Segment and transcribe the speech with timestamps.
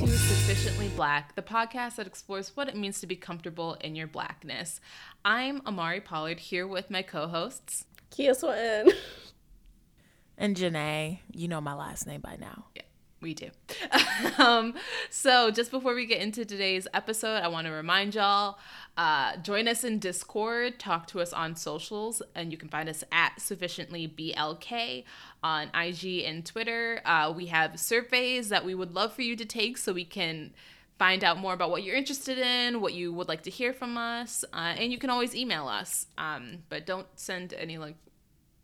[0.00, 3.94] Welcome to Sufficiently Black, the podcast that explores what it means to be comfortable in
[3.94, 4.80] your blackness.
[5.26, 8.94] I'm Amari Pollard here with my co hosts, Kia Swinton.
[10.38, 12.64] And Janae, you know my last name by now.
[12.74, 12.84] Yeah,
[13.20, 13.50] we do.
[14.38, 14.72] um,
[15.10, 18.58] so, just before we get into today's episode, I want to remind y'all
[18.96, 23.04] uh, join us in Discord, talk to us on socials, and you can find us
[23.12, 25.04] at Sufficiently BLK
[25.42, 27.00] on IG and Twitter.
[27.04, 30.52] Uh, we have surveys that we would love for you to take so we can
[30.98, 33.96] find out more about what you're interested in, what you would like to hear from
[33.96, 36.06] us, uh, and you can always email us.
[36.18, 37.96] Um, but don't send any like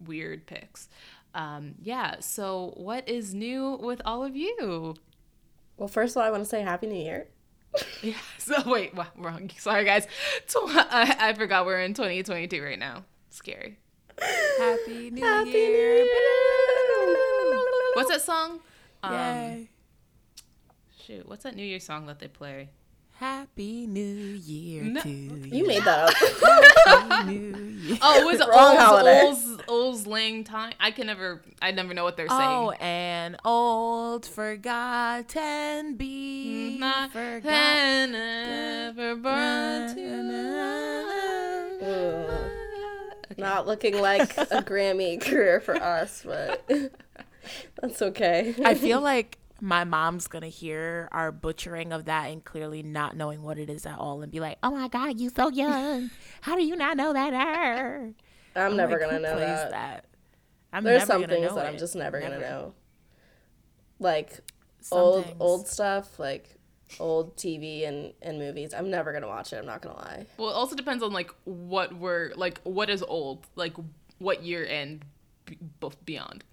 [0.05, 0.89] weird pics.
[1.35, 2.21] Um, yeah.
[2.21, 4.95] So, what is new with all of you?
[5.77, 7.29] Well, first of all, I want to say Happy New Year.
[8.03, 8.15] Yeah.
[8.39, 9.51] So wait, wrong.
[9.59, 10.07] Sorry, guys.
[10.57, 13.05] I, I forgot we're in 2022 right now.
[13.31, 13.79] Scary.
[14.21, 15.95] Happy New Happy Year.
[15.99, 16.07] New Year.
[17.95, 18.61] What's that song?
[19.03, 19.69] Um,
[21.07, 21.29] shoot.
[21.29, 22.71] What's that New Year song that they play?
[23.19, 25.01] Happy New Year No.
[25.01, 25.37] to you.
[25.59, 26.15] You made that up.
[27.09, 27.99] Happy New Year.
[28.03, 29.23] Oh, it was Wrong Old holiday.
[29.25, 30.75] Old Old Lang Time?
[30.79, 31.43] I can never.
[31.63, 32.41] I never know what they're saying.
[32.43, 38.15] Oh, an old forgotten be Not forgotten.
[38.15, 40.96] and ever brought to Ugh.
[43.37, 46.69] Not looking like a Grammy career for us, but
[47.81, 48.55] that's okay.
[48.65, 53.43] I feel like my mom's gonna hear our butchering of that and clearly not knowing
[53.43, 56.11] what it is at all and be like, "Oh my god, you so young!
[56.43, 58.15] How do you not know that?" er?"
[58.55, 60.07] I'm I'm never like, gonna "Who know plays that.
[60.73, 62.75] I'm There's never some things that I'm just never, gonna know.
[63.99, 64.41] Like
[64.81, 65.37] Some old things.
[65.41, 66.56] old stuff, like
[67.01, 68.73] old TV and, and movies.
[68.75, 69.57] I'm never gonna watch it.
[69.57, 70.27] I'm not gonna lie.
[70.39, 72.61] Well, it also depends on like what we're like.
[72.63, 73.47] What is old?
[73.57, 73.75] Like
[74.19, 75.05] what year and
[75.45, 76.45] b- b- beyond?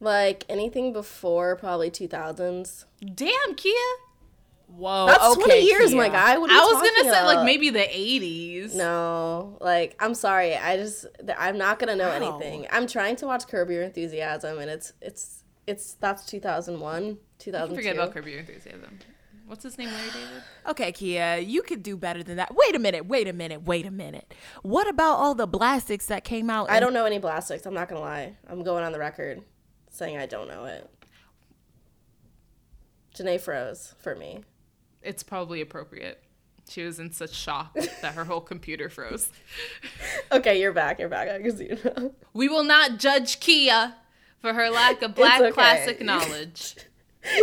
[0.00, 2.84] Like anything before probably 2000s.
[3.14, 3.72] Damn, Kia.
[4.68, 6.38] Whoa, That's okay, 20 years, my guy.
[6.38, 8.74] What are you I was gonna talking say like maybe the 80s.
[8.74, 10.56] No, like I'm sorry.
[10.56, 11.04] I just
[11.38, 12.38] I'm not gonna know Wow.
[12.38, 12.66] anything.
[12.70, 17.76] I'm trying to watch Curb Your Enthusiasm, and it's it's it's that's 2001, You 2002.
[17.76, 18.98] forget about Curb Your Enthusiasm.
[19.46, 20.42] What's his name, Larry David?
[20.68, 22.54] Okay, Kia, you could do better than that.
[22.54, 24.32] Wait a minute, wait a minute, wait a minute.
[24.62, 26.70] What about all the blastics that came out?
[26.70, 27.66] I in- don't know any Blastics.
[27.66, 28.36] I'm not gonna lie.
[28.48, 29.42] I'm going on the record
[29.90, 30.88] saying I don't know it.
[33.14, 34.44] Janae froze for me.
[35.02, 36.22] It's probably appropriate.
[36.68, 39.30] She was in such shock that her whole computer froze.
[40.30, 40.98] Okay, you're back.
[40.98, 41.28] You're back.
[41.28, 42.12] I can see you now.
[42.32, 43.94] We will not judge Kia
[44.38, 45.50] for her lack of black okay.
[45.52, 46.76] classic knowledge.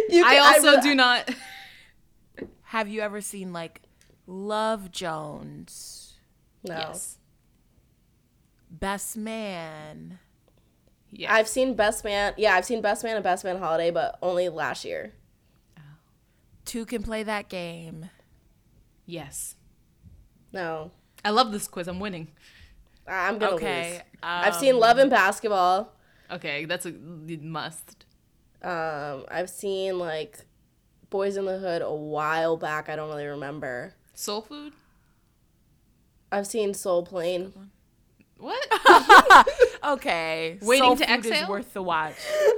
[0.09, 1.29] You I can- also re- do not.
[2.69, 3.81] Have you ever seen like
[4.27, 6.17] Love Jones,
[6.63, 6.75] No.
[6.75, 7.17] Yes.
[8.69, 10.19] Best Man?
[11.09, 11.31] Yes.
[11.33, 12.35] I've seen Best Man.
[12.37, 15.13] Yeah, I've seen Best Man and Best Man Holiday, but only last year.
[16.63, 18.11] Two can play that game.
[19.07, 19.55] Yes.
[20.53, 20.91] No,
[21.25, 21.87] I love this quiz.
[21.87, 22.27] I'm winning.
[23.07, 24.01] I- I'm gonna Okay, lose.
[24.21, 25.91] I've um, seen Love and Basketball.
[26.29, 28.05] Okay, that's a must.
[28.61, 30.45] Um, I've seen like
[31.09, 32.89] Boys in the Hood a while back.
[32.89, 33.93] I don't really remember.
[34.13, 34.73] Soul food?
[36.31, 37.71] I've seen Soul Plane.
[38.39, 39.47] What?
[39.81, 42.15] Okay, Waiting Soul to Food is worth the watch.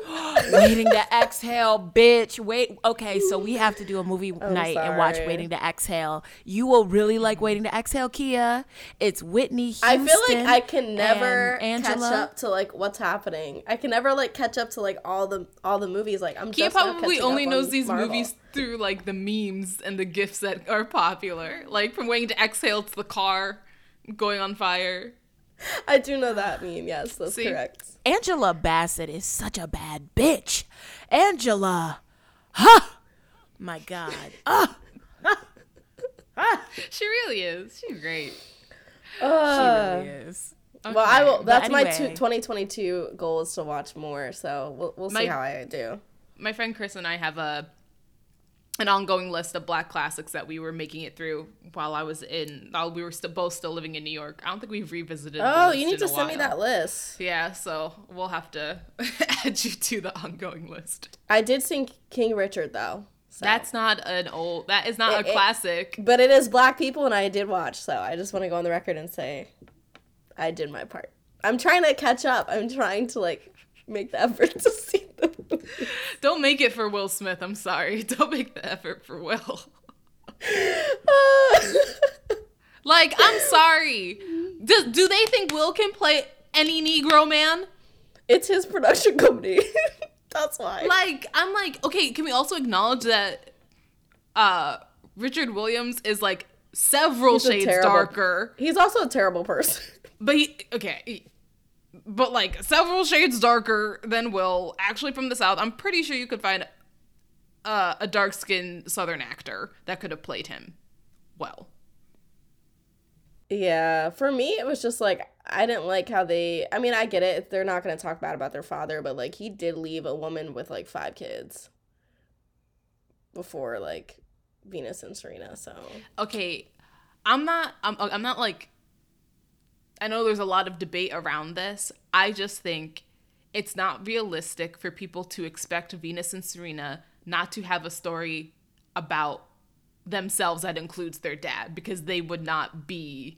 [0.51, 2.39] Waiting to exhale, bitch.
[2.39, 2.77] Wait.
[2.83, 5.17] Okay, so we have to do a movie night and watch.
[5.27, 6.25] Waiting to Exhale.
[6.43, 8.65] You will really like Waiting to Exhale, Kia.
[8.99, 9.89] It's Whitney Houston.
[9.89, 13.61] I feel like I can never and catch up to like what's happening.
[13.67, 16.21] I can never like catch up to like all the all the movies.
[16.21, 18.07] Like I'm Kia just now probably only up knows on these Marvel.
[18.07, 21.63] movies through like the memes and the gifs that are popular.
[21.67, 23.59] Like from waiting to exhale to the car
[24.17, 25.13] going on fire.
[25.87, 26.87] I do know that meme.
[26.87, 27.45] Yes, that's See?
[27.45, 27.83] correct.
[28.05, 30.63] Angela Bassett is such a bad bitch.
[31.09, 31.99] Angela.
[32.53, 32.81] Huh.
[33.59, 34.13] My God.
[36.37, 37.77] Ah, She really is.
[37.79, 38.33] She's great.
[39.19, 40.55] she Uh, really is.
[40.85, 41.37] well, I will.
[41.39, 44.31] But That's my two, 2022 goal is to watch more.
[44.31, 45.99] So we'll we'll see My- how I do.
[46.37, 47.67] My friend Chris and I have a
[48.79, 52.23] an ongoing list of black classics that we were making it through while I was
[52.23, 54.41] in while we were still both still living in New York.
[54.45, 55.41] I don't think we've revisited.
[55.43, 57.19] Oh, you need to send me that list.
[57.19, 58.79] Yeah, so we'll have to
[59.45, 61.17] add you to the ongoing list.
[61.29, 63.05] I did sing King Richard though.
[63.29, 63.45] So.
[63.45, 64.67] That's not an old.
[64.67, 65.95] That is not It- a it- classic.
[65.99, 67.79] but it is black people, and I did watch.
[67.79, 69.47] So I just want to go on the record and say
[70.37, 71.11] I did my part.
[71.43, 72.47] I'm trying to catch up.
[72.49, 73.50] I'm trying to like
[73.91, 75.31] make the effort to see them.
[76.21, 77.41] Don't make it for Will Smith.
[77.41, 78.03] I'm sorry.
[78.03, 79.61] Don't make the effort for Will.
[82.83, 84.15] Like, I'm sorry.
[84.63, 86.23] Do, do they think Will can play
[86.53, 87.65] any Negro man?
[88.27, 89.59] it's his production company.
[90.31, 90.85] That's why.
[90.87, 93.51] Like, I'm like, okay, can we also acknowledge that
[94.35, 94.77] uh
[95.17, 98.53] Richard Williams is like several He's shades terrible- darker.
[98.57, 99.83] He's also a terrible person.
[100.19, 101.25] But he okay.
[102.05, 105.59] But like several shades darker than Will, actually from the South.
[105.59, 106.67] I'm pretty sure you could find
[107.65, 110.75] uh, a dark skinned Southern actor that could have played him
[111.37, 111.67] well.
[113.49, 116.65] Yeah, for me, it was just like I didn't like how they.
[116.71, 119.15] I mean, I get it; they're not going to talk bad about their father, but
[119.17, 121.69] like he did leave a woman with like five kids
[123.33, 124.17] before like
[124.65, 125.55] Venus and Serena.
[125.55, 125.73] So
[126.17, 126.67] okay
[127.25, 128.69] i'm not I'm, I'm not like
[130.01, 133.03] i know there's a lot of debate around this i just think
[133.53, 138.53] it's not realistic for people to expect venus and serena not to have a story
[138.95, 139.45] about
[140.05, 143.37] themselves that includes their dad because they would not be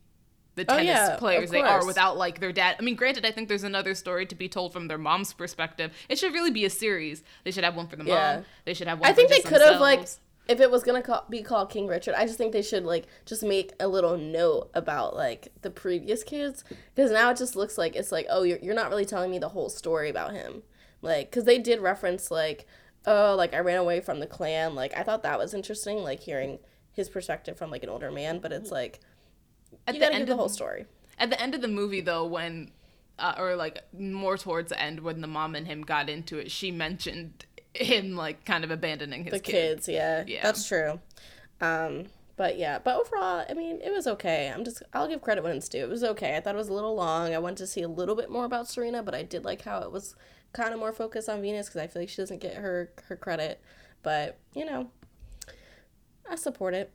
[0.56, 2.75] the Oh, tennis yeah, players they are without like their dad.
[2.77, 5.92] I mean, granted, I think there's another story to be told from their mom's perspective.
[6.07, 7.24] It should really be a series.
[7.44, 8.36] They should have one for the Yeah.
[8.36, 8.45] mom.
[8.63, 9.10] They should have one.
[9.10, 9.33] For the money.
[9.33, 10.07] I think they could have like.
[10.48, 12.16] If it was gonna call, be called King Richard.
[12.16, 16.24] I just think they should like just make a little note about like the previous
[16.24, 16.63] kids
[16.94, 19.40] because now it just looks like it's like oh you're you're not really telling me
[19.40, 20.63] the whole story about him
[21.01, 22.68] like because they did reference like
[23.06, 26.19] oh like I ran away from the Klan like I thought that was interesting like
[26.19, 26.60] hearing
[26.92, 29.00] his perspective from like an older man but it's like
[29.88, 30.86] at you the end give the whole story.
[31.18, 32.72] At the end of the movie, though, when
[33.19, 36.51] uh, or like more towards the end, when the mom and him got into it,
[36.51, 39.86] she mentioned him like kind of abandoning his the kids.
[39.86, 39.90] kids.
[39.90, 40.44] Yeah, Yeah.
[40.44, 41.00] that's true.
[41.62, 42.06] Um,
[42.36, 44.52] but yeah, but overall, I mean, it was okay.
[44.54, 45.84] I'm just, I'll give credit when it's due.
[45.84, 46.36] It was okay.
[46.36, 47.34] I thought it was a little long.
[47.34, 49.80] I wanted to see a little bit more about Serena, but I did like how
[49.81, 50.16] it was
[50.52, 53.16] kind of more focused on Venus because I feel like she doesn't get her her
[53.16, 53.62] credit.
[54.02, 54.90] But you know,
[56.30, 56.92] I support it.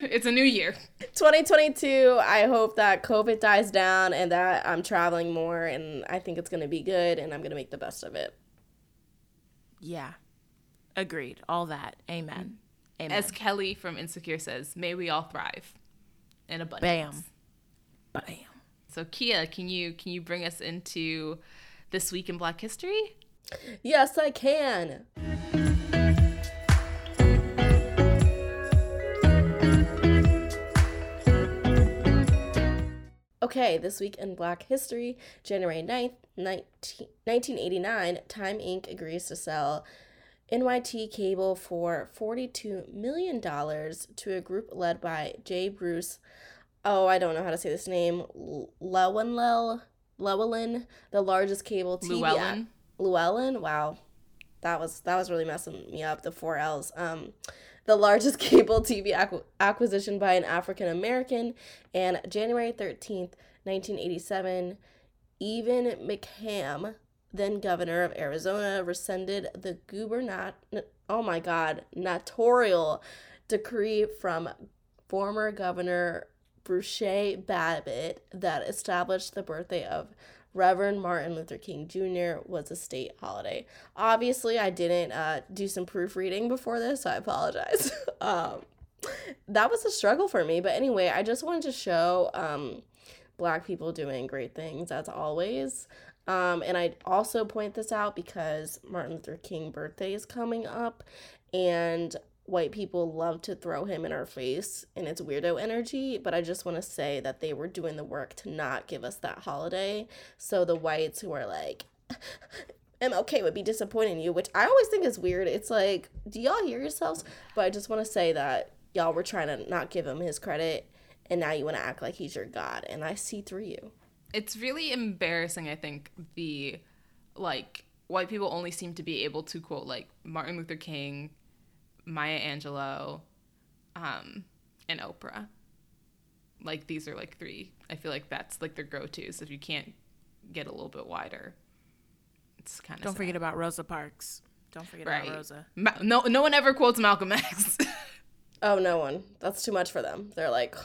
[0.00, 0.74] It's a new year.
[1.14, 2.18] 2022.
[2.20, 6.50] I hope that COVID dies down and that I'm traveling more, and I think it's
[6.50, 8.34] gonna be good, and I'm gonna make the best of it.
[9.82, 10.12] Yeah.
[10.96, 11.40] Agreed.
[11.48, 11.96] All that.
[12.08, 12.58] Amen.
[13.00, 13.04] Mm.
[13.06, 13.18] Amen.
[13.18, 15.74] As Kelly from Insecure says, "May we all thrive
[16.48, 17.24] in abundance."
[18.12, 18.22] Bam.
[18.26, 18.36] Bam.
[18.88, 21.38] So Kia, can you can you bring us into
[21.90, 23.16] this week in Black History?
[23.82, 25.06] Yes, I can.
[33.42, 38.88] Okay, this week in Black History, January 9th, 19, 1989, Time Inc.
[38.88, 39.84] agrees to sell
[40.52, 45.68] NYT Cable for $42 million to a group led by J.
[45.68, 46.20] Bruce.
[46.84, 48.22] Oh, I don't know how to say this name.
[48.80, 49.34] Llewellyn,
[50.18, 52.20] Llewellyn, the largest cable TV.
[52.20, 52.68] Llewellyn?
[52.98, 53.60] Llewellyn.
[53.60, 53.98] Wow,
[54.60, 56.22] that was that was really messing me up.
[56.22, 56.92] The four L's.
[56.94, 57.32] Um,
[57.84, 61.54] the largest cable TV acqu- acquisition by an African American,
[61.94, 64.78] and January thirteenth, nineteen eighty seven,
[65.40, 66.94] Evan Mecham,
[67.32, 70.54] then governor of Arizona, rescinded the gubernat.
[71.08, 73.02] Oh my God, notorial
[73.48, 74.48] decree from
[75.08, 76.28] former governor
[76.64, 77.02] Bruce
[77.46, 80.14] Babbitt that established the birthday of
[80.54, 82.42] Reverend Martin Luther King Jr.
[82.44, 83.66] was a state holiday.
[83.96, 87.90] Obviously, I didn't uh, do some proofreading before this, so I apologize.
[88.20, 88.62] um,
[89.48, 90.60] that was a struggle for me.
[90.60, 92.82] But anyway, I just wanted to show um,
[93.36, 95.88] black people doing great things as always.
[96.28, 101.02] Um, and I also point this out because Martin Luther King birthday is coming up,
[101.52, 106.18] and white people love to throw him in our face and it's weirdo energy.
[106.18, 109.04] But I just want to say that they were doing the work to not give
[109.04, 110.08] us that holiday.
[110.38, 111.84] So the whites who are like,
[113.00, 115.48] MLK would be disappointing you, which I always think is weird.
[115.48, 117.24] It's like, do y'all hear yourselves?
[117.54, 120.38] But I just want to say that y'all were trying to not give him his
[120.38, 120.88] credit,
[121.26, 123.90] and now you want to act like he's your god, and I see through you.
[124.32, 126.78] It's really embarrassing, I think, the
[127.34, 131.30] like white people only seem to be able to quote like Martin Luther King,
[132.04, 133.20] Maya Angelou,
[133.96, 134.44] um,
[134.88, 135.46] and Oprah.
[136.62, 137.72] Like these are like three.
[137.90, 139.42] I feel like that's like their go-tos.
[139.42, 139.94] If you can't
[140.52, 141.54] get a little bit wider,
[142.58, 144.42] it's kind of Don't forget about Rosa Parks.
[144.70, 145.24] Don't forget right.
[145.24, 145.66] about Rosa.
[145.74, 147.78] Ma- no, no one ever quotes Malcolm X.
[148.62, 149.24] Oh, no one.
[149.40, 150.30] That's too much for them.
[150.36, 150.76] They're like,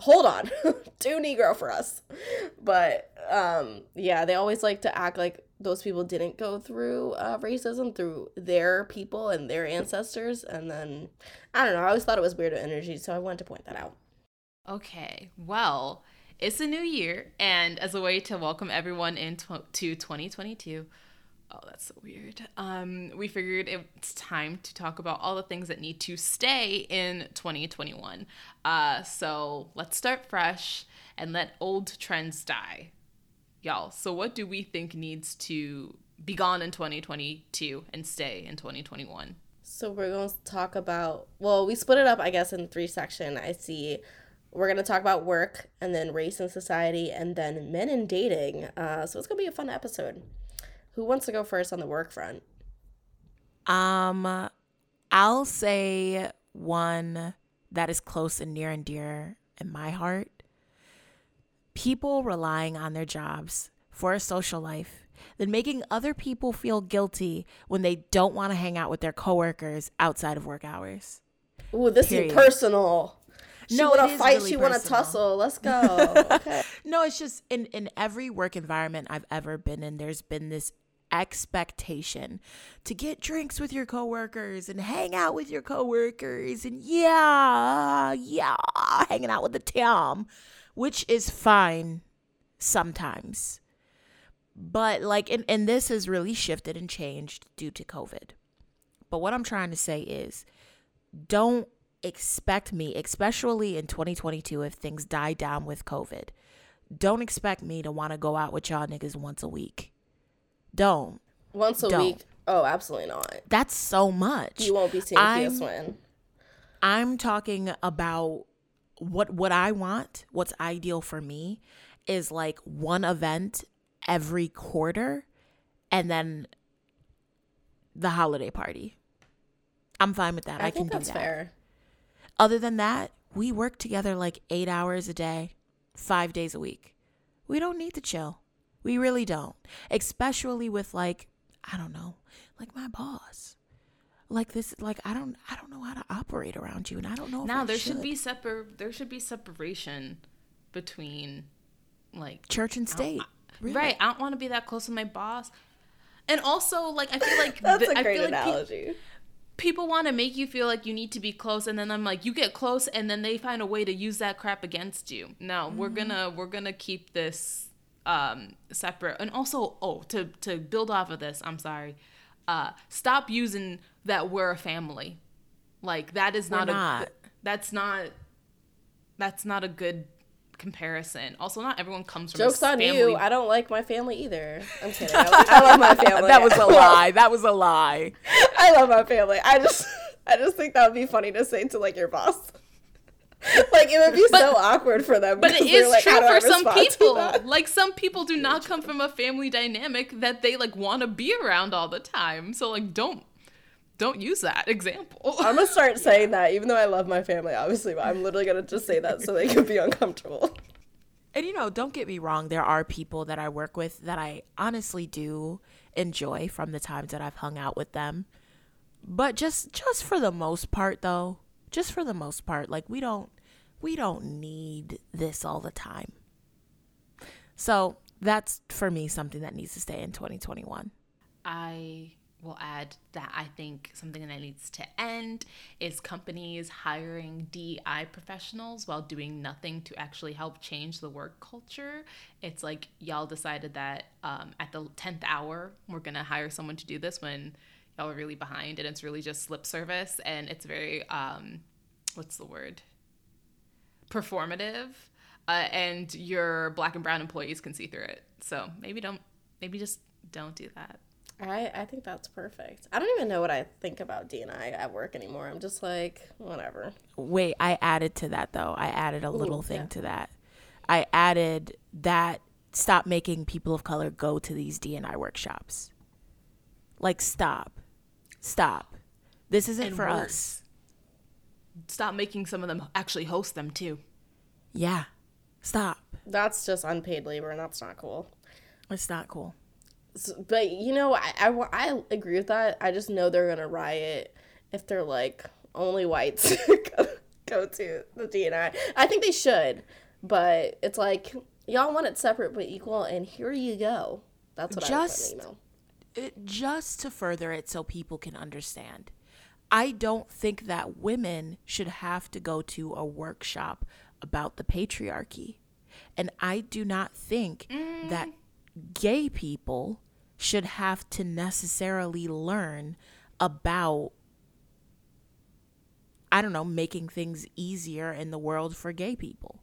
[0.00, 0.50] hold on,
[0.98, 2.02] too Negro for us.
[2.62, 7.38] But um, yeah, they always like to act like those people didn't go through uh,
[7.38, 10.42] racism through their people and their ancestors.
[10.42, 11.10] And then,
[11.52, 13.66] I don't know, I always thought it was weirdo energy, so I wanted to point
[13.66, 13.94] that out.
[14.68, 16.02] Okay, well,
[16.38, 20.86] it's a new year, and as a way to welcome everyone into 2022,
[21.52, 22.46] oh, that's so weird.
[22.56, 26.86] Um, we figured it's time to talk about all the things that need to stay
[26.88, 28.26] in 2021.
[28.64, 30.86] Uh, so let's start fresh
[31.18, 32.92] and let old trends die,
[33.62, 33.90] y'all.
[33.90, 39.36] So, what do we think needs to be gone in 2022 and stay in 2021?
[39.62, 42.86] So we're going to talk about well, we split it up I guess in three
[42.86, 43.38] section.
[43.38, 43.98] I see
[44.52, 48.08] we're going to talk about work and then race and society and then men and
[48.08, 48.64] dating.
[48.76, 50.22] Uh, so it's going to be a fun episode.
[50.92, 52.42] Who wants to go first on the work front?
[53.66, 54.50] Um,
[55.12, 57.34] I'll say one
[57.70, 60.39] that is close and near and dear in my heart.
[61.74, 65.06] People relying on their jobs for a social life,
[65.38, 69.12] then making other people feel guilty when they don't want to hang out with their
[69.12, 71.20] coworkers outside of work hours.
[71.74, 72.28] Ooh, this Period.
[72.30, 73.16] is personal.
[73.68, 74.36] She No, want to fight.
[74.38, 75.36] really she want to tussle.
[75.36, 76.24] Let's go.
[76.32, 76.62] Okay.
[76.84, 80.72] No, it's just in in every work environment I've ever been in, there's been this
[81.12, 82.40] expectation
[82.84, 88.56] to get drinks with your coworkers and hang out with your coworkers and yeah, yeah,
[89.08, 90.26] hanging out with the Tim,
[90.74, 92.02] which is fine
[92.58, 93.60] sometimes.
[94.56, 98.30] But like and, and this has really shifted and changed due to COVID.
[99.08, 100.44] But what I'm trying to say is
[101.26, 101.68] don't
[102.02, 106.28] expect me, especially in 2022, if things die down with COVID,
[106.96, 109.92] don't expect me to want to go out with y'all niggas once a week.
[110.74, 111.20] Don't.
[111.52, 112.04] Once a Don't.
[112.04, 112.18] week.
[112.46, 113.40] Oh, absolutely not.
[113.48, 114.60] That's so much.
[114.60, 115.96] You won't be seeing I'm- Kia Swin.
[116.82, 118.46] I'm talking about
[119.00, 121.60] what what I want, what's ideal for me
[122.06, 123.64] is like one event
[124.06, 125.24] every quarter
[125.90, 126.46] and then
[127.96, 128.96] the holiday party.
[129.98, 130.62] I'm fine with that.
[130.62, 131.06] I, I, can do that.
[131.06, 131.52] fair.
[132.38, 135.54] Other than that, we work together like 8 hours a day,
[135.94, 136.94] 5 days a week.
[137.46, 138.40] We don't need to chill.
[138.82, 139.56] We really don't.
[139.90, 141.28] Especially with like
[141.64, 142.16] I don't know,
[142.58, 143.56] like my boss.
[144.32, 147.14] Like this like I don't I don't know how to operate around you and I
[147.16, 150.18] don't know Now I there should be separ- there should be separation
[150.72, 151.44] between
[152.14, 153.22] like church and state.
[153.60, 153.74] Really.
[153.76, 153.96] right.
[154.00, 155.50] I don't want to be that close to my boss.
[156.28, 158.92] And also, like I feel like That's the- a I great feel like pe- analogy.
[159.56, 162.02] people want to make you feel like you need to be close and then i'm
[162.02, 165.10] like you get close and then they find a way to use that crap against
[165.10, 167.68] you no we're gonna we're gonna keep this
[168.06, 171.94] um separate and also oh to to build off of this i'm sorry
[172.50, 175.18] uh stop using that we're a family
[175.82, 177.02] like that is not, not.
[177.04, 177.08] a
[177.42, 178.06] that's not
[179.18, 180.04] that's not a good
[180.58, 183.16] comparison also not everyone comes from Joke's a on family you.
[183.16, 184.62] I don't like my family either.
[184.82, 185.14] I'm kidding.
[185.16, 186.28] I, like- I love my family.
[186.28, 187.10] that was a lie.
[187.12, 188.12] That was a lie.
[188.58, 189.38] I love my family.
[189.42, 189.86] I just,
[190.26, 192.52] I just think that would be funny to say to like your boss.
[193.72, 195.40] like it would be so awkward for them.
[195.40, 197.14] But it because they're is like, true "How do I for some people.
[197.44, 201.06] Like some people do not come from a family dynamic that they like want to
[201.06, 202.52] be around all the time.
[202.52, 203.24] So like don't
[203.96, 205.36] don't use that example.
[205.38, 207.94] I'm gonna start saying that, even though I love my family, obviously.
[207.94, 210.56] But I'm literally gonna just say that so they can be uncomfortable.
[211.34, 214.18] And you know, don't get me wrong, there are people that I work with that
[214.18, 215.60] I honestly do
[215.94, 218.26] enjoy from the times that I've hung out with them.
[219.02, 221.38] But just just for the most part though,
[221.70, 223.30] just for the most part, like we don't
[223.80, 226.12] we don't need this all the time.
[227.56, 230.90] So, that's for me something that needs to stay in 2021.
[231.44, 232.12] I
[232.42, 235.44] will add that I think something that needs to end
[235.78, 242.04] is companies hiring DEI professionals while doing nothing to actually help change the work culture.
[242.40, 246.76] It's like y'all decided that um, at the 10th hour, we're going to hire someone
[246.76, 247.56] to do this when
[248.00, 251.60] y'all are really behind and it's really just slip service and it's very, um,
[252.14, 252.80] what's the word?
[254.10, 254.88] Performative.
[255.46, 258.22] Uh, and your black and brown employees can see through it.
[258.40, 259.20] So maybe don't,
[259.60, 260.00] maybe just
[260.32, 260.98] don't do that.
[261.42, 262.86] I, I think that's perfect.
[262.92, 265.48] I don't even know what I think about D and I at work anymore.
[265.48, 266.92] I'm just like, whatever.
[267.16, 268.74] Wait, I added to that though.
[268.76, 269.86] I added a little thing yeah.
[269.86, 270.30] to that.
[270.88, 272.40] I added that
[272.72, 275.90] stop making people of color go to these DNI workshops.
[276.98, 277.79] Like stop.
[278.40, 278.96] Stop.
[279.50, 280.22] This isn't And for worse.
[280.24, 280.62] us.
[281.88, 283.98] Stop making some of them actually host them too.
[284.72, 285.04] Yeah.
[285.62, 285.98] Stop.
[286.26, 288.30] That's just unpaid labor, and that's not cool.
[288.90, 289.54] It's not cool.
[290.14, 292.76] S- But you know, I, I, I agree with that.
[292.80, 294.34] I just know they're gonna riot
[294.72, 295.44] if they're like
[295.74, 296.54] only whites
[296.96, 297.06] go,
[297.46, 298.74] go to the DNI.
[298.96, 299.82] I think they should,
[300.22, 301.34] but it's like
[301.66, 304.22] y'all want it separate but equal, and here you go.
[304.54, 305.58] That's what Just- I would put email.
[306.14, 309.10] It, just to further it so people can understand.
[309.70, 313.84] I don't think that women should have to go to a workshop
[314.20, 315.56] about the patriarchy.
[316.16, 318.08] And I do not think mm.
[318.10, 318.28] that
[318.94, 320.00] gay people
[320.36, 322.96] should have to necessarily learn
[323.38, 324.12] about
[326.32, 329.58] I don't know, making things easier in the world for gay people.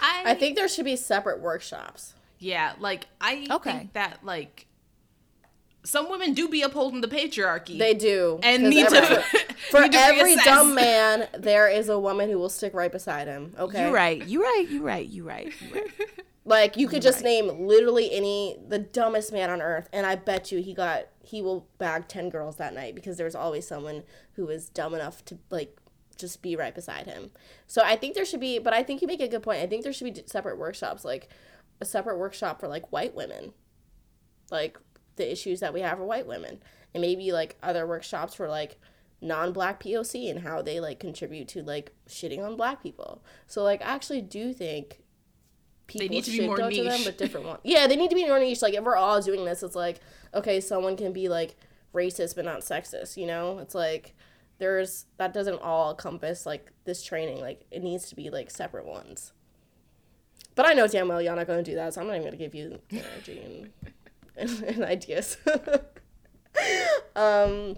[0.00, 2.14] I, I think there should be separate workshops.
[2.38, 3.70] yeah, like I Okay.
[3.70, 4.66] think that like
[5.84, 7.78] some women do be upholding the patriarchy.
[7.78, 8.38] They do.
[8.42, 9.22] And need every- to
[9.70, 10.44] For need to every reassess.
[10.44, 13.54] dumb man, there is a woman who will stick right beside him.
[13.58, 13.82] Okay.
[13.84, 14.26] You're right.
[14.26, 14.66] You're right.
[14.68, 15.08] You're right.
[15.08, 15.52] You're right.
[15.60, 15.90] You're right.
[16.44, 20.50] Like you could just name literally any the dumbest man on earth, and I bet
[20.50, 24.48] you he got he will bag ten girls that night because there's always someone who
[24.48, 25.76] is dumb enough to like
[26.18, 27.30] just be right beside him.
[27.68, 29.62] So I think there should be, but I think you make a good point.
[29.62, 31.28] I think there should be separate workshops, like
[31.80, 33.52] a separate workshop for like white women,
[34.50, 34.78] like
[35.16, 36.62] the issues that we have for white women,
[36.94, 38.78] and maybe like other workshops for like
[39.20, 43.22] non-black POC and how they like contribute to like shitting on black people.
[43.46, 45.02] So like I actually do think
[45.86, 47.04] people need to be should more go to them, niche.
[47.04, 47.60] but different ones.
[47.62, 48.62] Yeah, they need to be more niche.
[48.62, 50.00] Like if we're all doing this, it's like
[50.34, 51.56] okay, someone can be like
[51.94, 53.16] racist but not sexist.
[53.16, 54.14] You know, it's like
[54.58, 57.40] there's that doesn't all encompass like this training.
[57.40, 59.32] Like it needs to be like separate ones.
[60.54, 62.36] But I know damn well you're not gonna do that, so I'm not even gonna
[62.36, 63.70] give you energy and,
[64.36, 65.36] and, and ideas.
[67.16, 67.76] um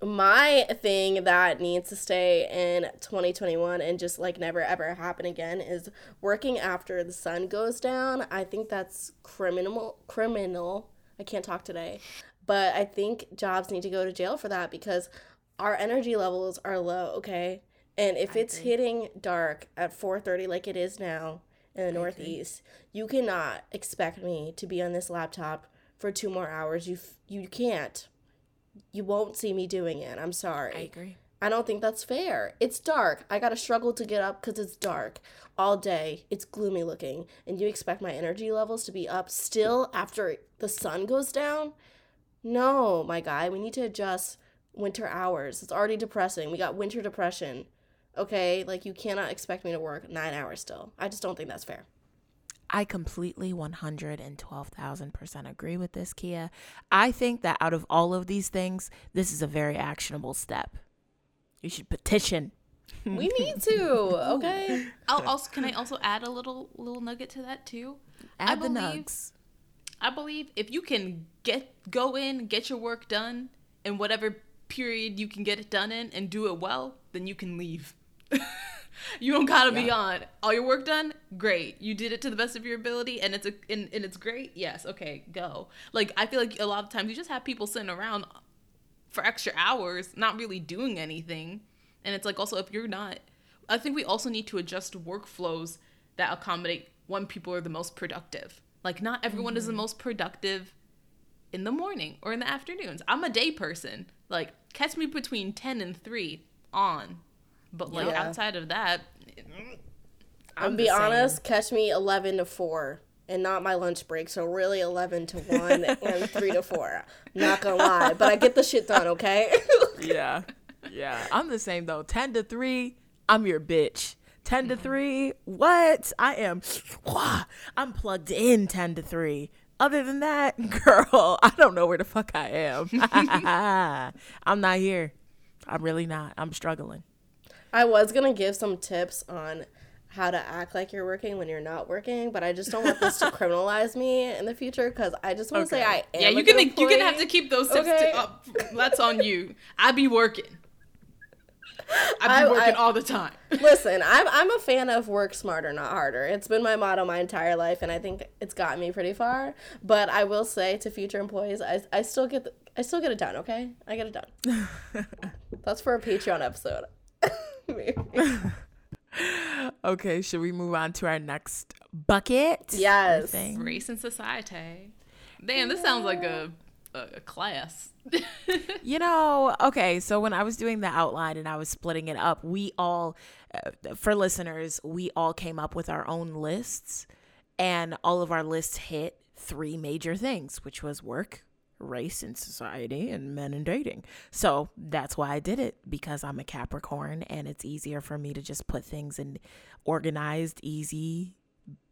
[0.00, 5.60] my thing that needs to stay in 2021 and just like never ever happen again
[5.60, 5.88] is
[6.20, 8.24] working after the sun goes down.
[8.30, 10.90] I think that's criminal criminal.
[11.18, 12.00] I can't talk today.
[12.46, 15.10] But I think jobs need to go to jail for that because
[15.58, 17.62] our energy levels are low, okay?
[17.98, 21.40] And if it's hitting dark at 4:30 like it is now
[21.78, 25.66] Uh, in the northeast, you cannot expect me to be on this laptop
[25.98, 26.88] for 2 more hours.
[26.88, 28.08] You f- you can't
[28.92, 30.18] you won't see me doing it.
[30.18, 30.74] I'm sorry.
[30.74, 31.16] I agree.
[31.40, 32.54] I don't think that's fair.
[32.58, 33.24] It's dark.
[33.30, 35.20] I gotta struggle to get up because it's dark
[35.56, 36.24] all day.
[36.30, 40.68] It's gloomy looking, and you expect my energy levels to be up still after the
[40.68, 41.72] sun goes down?
[42.42, 43.48] No, my guy.
[43.48, 44.38] We need to adjust
[44.74, 45.62] winter hours.
[45.62, 46.50] It's already depressing.
[46.50, 47.66] We got winter depression.
[48.16, 50.92] Okay, like you cannot expect me to work nine hours still.
[50.98, 51.84] I just don't think that's fair.
[52.70, 56.50] I completely 112,000% agree with this, Kia.
[56.92, 60.76] I think that out of all of these things, this is a very actionable step.
[61.62, 62.52] You should petition.
[63.04, 64.16] We need to.
[64.34, 64.86] Okay.
[65.08, 67.96] I'll also can I also add a little little nugget to that too?
[68.38, 69.32] I Add the believe- nugs.
[70.00, 73.48] I believe if you can get go in, get your work done
[73.84, 74.36] in whatever
[74.68, 77.94] period you can get it done in and do it well, then you can leave.
[79.20, 81.14] you don't gotta be on all your work done.
[81.36, 84.04] Great, you did it to the best of your ability, and it's a and, and
[84.04, 84.52] it's great.
[84.54, 85.68] Yes, okay, go.
[85.92, 88.24] Like I feel like a lot of times you just have people sitting around
[89.10, 91.60] for extra hours, not really doing anything,
[92.04, 93.20] and it's like also if you're not,
[93.68, 95.78] I think we also need to adjust workflows
[96.16, 98.60] that accommodate when people are the most productive.
[98.84, 99.78] Like not everyone is the mm-hmm.
[99.78, 100.74] most productive
[101.52, 103.02] in the morning or in the afternoons.
[103.08, 104.06] I'm a day person.
[104.28, 107.18] Like catch me between 10 and 3 on.
[107.72, 108.22] But like Yeah.
[108.22, 109.02] outside of that,
[110.56, 111.00] I'll I'm be the same.
[111.00, 114.28] honest, catch me 11 to 4 and not my lunch break.
[114.28, 117.04] So really 11 to 1 and 3 to 4.
[117.34, 119.52] Not gonna lie, but I get the shit done, okay?
[120.00, 120.42] Yeah.
[120.92, 121.26] Yeah.
[121.32, 122.04] I'm the same though.
[122.04, 122.96] 10 to 3,
[123.28, 124.14] I'm your bitch.
[124.44, 124.82] 10 to mm-hmm.
[124.82, 126.12] 3, what?
[126.18, 126.62] I am,
[127.04, 127.44] wah,
[127.76, 129.50] I'm plugged in 10 to 3.
[129.80, 132.88] Other than that, girl, I don't know where the fuck I am.
[134.44, 135.12] I'm not here.
[135.66, 136.32] I'm really not.
[136.38, 137.02] I'm struggling.
[137.72, 139.64] I was gonna give some tips on
[140.12, 142.98] how to act like you're working when you're not working, but I just don't want
[142.98, 146.20] this to criminalize me in the future because I just want to say I am.
[146.20, 148.10] yeah, you can you can have to keep those tips Okay.
[148.12, 148.46] to, up.
[148.74, 149.54] That's on you.
[149.78, 150.46] I be working.
[152.20, 153.32] I be I- working I- all the time.
[153.50, 156.24] Listen, I'm I'm a fan of work smarter, not harder.
[156.24, 159.54] It's been my motto my entire life, and I think it's gotten me pretty far.
[159.82, 163.12] But I will say to future employees, I, I still get the, I still get
[163.12, 163.36] it done.
[163.36, 164.68] Okay, I get it done.
[165.64, 166.84] That's for a Patreon episode.
[167.68, 167.94] Maybe.
[169.82, 172.74] Okay, should we move on to our next bucket?
[172.74, 173.30] Yes.
[173.30, 173.58] Thing?
[173.58, 174.92] Race and society.
[175.44, 176.52] Damn, this sounds like a
[176.94, 177.90] a, a class.
[178.82, 182.16] You know, okay, so when I was doing the outline and I was splitting it
[182.16, 183.16] up, we all,
[183.52, 187.06] uh, for listeners, we all came up with our own lists,
[187.58, 191.44] and all of our lists hit three major things, which was work,
[191.78, 194.04] race and society, and men and dating.
[194.30, 198.32] So that's why I did it because I'm a Capricorn and it's easier for me
[198.34, 199.38] to just put things in
[199.84, 201.34] organized, easy,